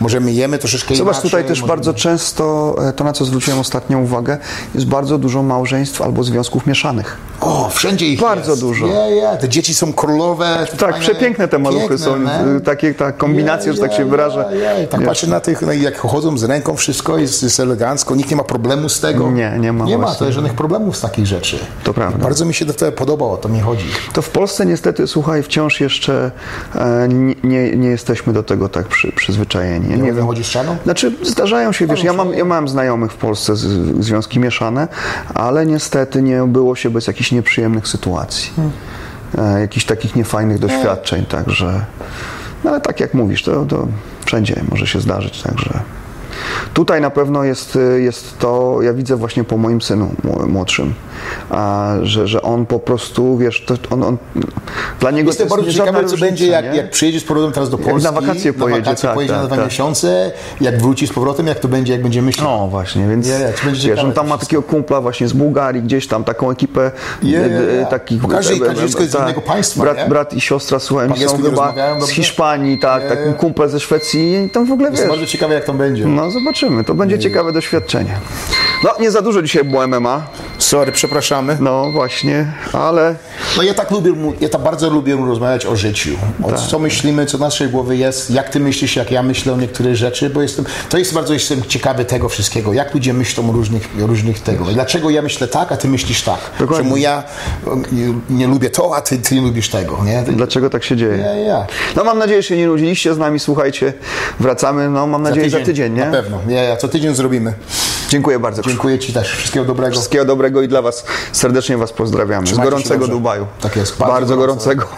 Możemy 0.00 0.32
jemy 0.32 0.58
troszeczkę 0.58 0.94
Zobacz, 0.94 1.14
inaczej. 1.14 1.30
tutaj 1.30 1.44
też 1.44 1.50
możemy- 1.60 1.68
bardzo 1.68 1.94
często, 1.94 2.76
e, 2.88 2.92
to 2.92 3.04
na 3.04 3.12
co 3.12 3.24
zwróciłem 3.24 3.58
ostatnią 3.60 4.02
uwagę, 4.02 4.38
jest 4.74 4.86
bardzo 4.86 5.18
dużo 5.18 5.42
małżeństw 5.42 6.02
albo 6.02 6.24
związków 6.24 6.66
mieszanych. 6.66 7.16
O, 7.40 7.68
wszędzie 7.72 8.06
ich 8.08 8.20
Bardzo 8.20 8.50
jest. 8.50 8.62
dużo. 8.62 8.86
Nie, 8.86 9.16
nie. 9.16 9.36
Te 9.40 9.48
dzieci 9.48 9.74
są 9.74 9.92
królowe. 9.92 10.66
Tak, 10.70 10.78
fajne, 10.80 11.00
przepiękne 11.00 11.48
te 11.48 11.58
maluchy 11.58 11.88
piękne, 11.88 11.98
są, 12.06 12.18
man. 12.18 12.56
y, 12.56 12.60
takie, 12.60 12.94
ta 12.94 13.12
kombinacja, 13.12 13.72
że 13.72 13.80
tak 13.80 13.92
się 13.92 14.04
wyrażę. 14.04 14.44
Tak 14.90 15.04
patrzę 15.04 15.26
na 15.26 15.40
tych, 15.40 15.62
no 15.62 15.72
jak 15.72 15.98
chodzą 15.98 16.38
z 16.38 16.44
ręką, 16.44 16.76
wszystko 16.76 17.18
jest, 17.18 17.42
jest 17.42 17.60
elegancko, 17.60 18.14
nikt 18.14 18.30
nie 18.30 18.36
ma 18.36 18.44
problemu 18.44 18.88
z 18.88 19.00
tego. 19.00 19.30
Nie, 19.30 19.56
nie 19.60 19.72
ma 19.72 19.84
Nie 19.84 19.98
ma 19.98 20.14
to 20.14 20.32
żadnych 20.32 20.54
problemów 20.54 20.96
z 20.96 21.00
takich 21.00 21.26
rzeczy. 21.26 21.58
To 21.84 21.94
prawda. 21.94 22.18
Bardzo 22.18 22.44
mi 22.44 22.54
się 22.54 22.66
to 22.66 22.92
podobało, 22.92 23.32
o 23.32 23.36
to 23.36 23.48
mi 23.48 23.60
chodzi. 23.60 23.84
To 24.12 24.22
w 24.22 24.30
Polsce 24.30 24.66
niestety, 24.66 25.06
słuchaj, 25.06 25.42
wciąż 25.42 25.80
jeszcze 25.80 26.30
e, 26.74 27.08
nie, 27.08 27.34
nie, 27.44 27.76
nie 27.76 27.88
jesteśmy 27.88 28.32
do 28.32 28.42
tego 28.42 28.68
tak 28.68 28.86
przy, 28.86 29.12
przyzwyczajeni. 29.12 29.87
Nie, 29.88 29.96
nie 29.96 30.02
wiem, 30.02 30.16
wiem. 30.16 30.26
chodzi 30.26 30.44
z 30.44 30.46
czaną? 30.46 30.76
Znaczy, 30.84 31.12
zdarzają 31.22 31.72
się, 31.72 31.86
wiesz, 31.86 32.04
ja 32.04 32.12
mam, 32.12 32.32
ja 32.32 32.44
mam 32.44 32.68
znajomych 32.68 33.12
w 33.12 33.16
Polsce 33.16 33.56
z, 33.56 33.60
związki 34.04 34.40
mieszane, 34.40 34.88
ale 35.34 35.66
niestety 35.66 36.22
nie 36.22 36.42
było 36.42 36.76
się 36.76 36.90
bez 36.90 37.06
jakichś 37.06 37.32
nieprzyjemnych 37.32 37.88
sytuacji. 37.88 38.50
E, 39.38 39.60
jakichś 39.60 39.86
takich 39.86 40.16
niefajnych 40.16 40.58
doświadczeń, 40.58 41.26
także... 41.26 41.84
No 42.64 42.70
ale 42.70 42.80
tak 42.80 43.00
jak 43.00 43.14
mówisz, 43.14 43.42
to, 43.42 43.64
to 43.66 43.88
wszędzie 44.24 44.62
może 44.70 44.86
się 44.86 45.00
zdarzyć, 45.00 45.42
także... 45.42 45.80
Tutaj 46.74 47.00
na 47.00 47.10
pewno 47.10 47.44
jest, 47.44 47.76
y, 47.76 48.00
jest 48.02 48.38
to, 48.38 48.78
ja 48.82 48.92
widzę 48.92 49.16
właśnie 49.16 49.44
po 49.44 49.56
moim 49.56 49.80
synu 49.82 50.10
mł- 50.24 50.46
młodszym, 50.48 50.94
a, 51.50 51.94
że, 52.02 52.28
że 52.28 52.42
on 52.42 52.66
po 52.66 52.78
prostu, 52.78 53.36
wiesz, 53.38 53.64
to 53.66 53.74
on, 53.90 54.02
on, 54.02 54.16
dla 55.00 55.10
niego 55.10 55.28
Jestem 55.30 55.48
to 55.48 55.50
bardzo 55.54 55.66
jest 55.66 55.76
żadna 55.78 55.92
ciekawy, 55.92 56.08
co 56.16 56.16
będzie, 56.20 56.46
jak, 56.46 56.64
nie? 56.64 56.76
jak 56.76 56.90
przyjedzie 56.90 57.20
z 57.20 57.24
powrotem 57.24 57.52
teraz 57.52 57.70
do 57.70 57.76
Jak 57.78 57.86
Polski. 57.88 58.04
na 58.14 58.20
wakacje 58.20 58.52
pojedzie, 58.52 58.78
na 58.80 58.84
wakacje 58.84 59.06
tak, 59.08 59.14
pojedzie 59.14 59.32
tak, 59.32 59.42
na 59.42 59.46
dwa 59.46 59.56
tak. 59.56 59.64
miesiące, 59.64 60.32
jak 60.60 60.78
wróci 60.82 61.06
z 61.06 61.12
powrotem, 61.12 61.46
jak 61.46 61.58
to 61.58 61.68
będzie, 61.68 61.92
jak 61.92 62.02
będzie 62.02 62.22
myślał. 62.22 62.58
No 62.58 62.68
właśnie, 62.68 63.08
więc 63.08 63.28
to 63.28 63.34
będzie 63.64 63.64
wiesz, 63.70 63.82
ciekawe 63.82 64.02
on 64.08 64.12
tam 64.14 64.28
ma 64.28 64.38
takiego 64.38 64.62
kumpla 64.62 65.00
właśnie 65.00 65.28
z 65.28 65.32
Bułgarii, 65.32 65.82
gdzieś 65.82 66.06
tam 66.06 66.24
taką 66.24 66.50
ekipę 66.50 66.90
e, 67.24 67.80
e, 67.82 67.86
takich 67.86 68.20
Bo 68.20 68.28
każdy- 68.28 68.60
każdy 68.60 68.80
dziecko 68.86 69.02
jest 69.02 69.12
z 69.12 69.18
innego 69.18 69.40
państwa, 69.40 69.82
brat, 69.82 69.96
nie? 69.96 70.04
brat 70.06 70.34
i 70.34 70.40
siostra, 70.40 70.78
słuchaj, 70.78 71.08
są 71.26 71.42
chyba 71.42 71.74
z? 72.00 72.08
Hiszpanii, 72.10 72.78
tak, 72.78 73.02
Je, 73.02 73.08
taki 73.08 73.22
je. 73.22 73.32
kumple 73.32 73.68
ze 73.68 73.80
Szwecji 73.80 74.44
i 74.46 74.50
tam 74.50 74.66
w 74.66 74.72
ogóle 74.72 74.90
Jest 74.90 75.02
wiesz. 75.02 75.10
bardzo 75.10 75.26
ciekawe, 75.26 75.54
jak 75.54 75.64
to 75.64 75.72
będzie. 75.74 76.06
No 76.06 76.27
zobaczymy, 76.30 76.84
to 76.84 76.94
będzie 76.94 77.18
ciekawe 77.18 77.52
doświadczenie. 77.52 78.20
No 78.84 78.90
nie 79.00 79.10
za 79.10 79.22
dużo 79.22 79.42
dzisiaj 79.42 79.64
było 79.64 79.86
MMA, 79.88 80.26
Sorry, 80.58 80.92
przepraszamy. 80.92 81.56
no 81.60 81.90
właśnie, 81.92 82.52
ale 82.72 83.14
No 83.56 83.62
ja 83.62 83.74
tak 83.74 83.90
lubię, 83.90 84.12
ja 84.40 84.48
tak 84.48 84.62
bardzo 84.62 84.90
lubię 84.90 85.16
rozmawiać 85.16 85.66
o 85.66 85.76
życiu. 85.76 86.10
O 86.42 86.50
Tak. 86.50 86.60
co 86.60 86.78
myślimy, 86.78 87.26
co 87.26 87.38
naszej 87.38 87.68
głowie 87.68 87.96
jest, 87.96 88.30
jak 88.30 88.48
ty 88.48 88.60
myślisz, 88.60 88.96
jak 88.96 89.10
ja 89.10 89.22
myślę 89.22 89.52
o 89.52 89.56
niektórych 89.56 89.96
rzeczy, 89.96 90.30
bo 90.30 90.42
jestem, 90.42 90.64
to 90.88 90.98
jest 90.98 91.14
bardzo 91.14 91.32
jestem 91.34 91.62
ciekawy 91.62 92.04
tego 92.04 92.28
wszystkiego, 92.28 92.72
jak 92.72 92.94
ludzie 92.94 93.14
myślą 93.14 93.50
o 93.50 93.52
różnych, 93.52 93.88
różnych 93.98 94.40
tego. 94.40 94.64
Dlaczego 94.64 95.10
ja 95.10 95.22
myślę 95.22 95.48
tak, 95.48 95.72
a 95.72 95.76
ty 95.76 95.88
myślisz 95.88 96.22
tak? 96.22 96.38
Dokładnie. 96.58 96.84
Czemu 96.84 96.96
ja 96.96 97.22
nie, 97.92 98.14
nie 98.30 98.46
lubię 98.46 98.70
to, 98.70 98.96
a 98.96 99.00
ty, 99.00 99.18
ty 99.18 99.34
nie 99.34 99.40
lubisz 99.40 99.68
tego, 99.68 100.04
nie? 100.04 100.22
dlaczego 100.22 100.70
tak 100.70 100.84
się 100.84 100.96
dzieje? 100.96 101.16
Ja, 101.16 101.34
ja. 101.34 101.66
No 101.96 102.04
mam 102.04 102.18
nadzieję, 102.18 102.42
że 102.42 102.48
się 102.48 102.56
nie 102.56 102.66
nudziliście 102.66 103.14
z 103.14 103.18
nami, 103.18 103.38
słuchajcie, 103.40 103.92
wracamy, 104.40 104.90
no 104.90 105.06
mam 105.06 105.22
nadzieję 105.22 105.50
za 105.50 105.60
tydzień, 105.60 105.92
nie? 105.94 106.04
Na 106.04 106.12
pewno, 106.12 106.38
ja, 106.48 106.62
ja, 106.62 106.76
co 106.76 106.88
tydzień 106.88 107.14
zrobimy. 107.14 107.54
Dziękuję 108.08 108.38
bardzo. 108.38 108.62
Dziękuję 108.68 108.98
ci 108.98 109.12
też, 109.12 109.36
wszystkiego 109.36 109.64
dobrego. 109.66 109.92
Wszystkiego 109.92 110.24
dobrego 110.24 110.62
i 110.62 110.68
dla 110.68 110.82
Was 110.82 111.04
serdecznie 111.32 111.76
Was 111.76 111.92
pozdrawiamy. 111.92 112.46
Z 112.46 112.50
Trzymajcie 112.50 112.70
się 112.70 112.70
gorącego. 112.70 113.08
Dubaju. 113.08 113.46
Tak 113.60 113.76
jest, 113.76 113.98
Bardzo, 113.98 114.12
bardzo 114.14 114.36
gorącego. 114.36 114.86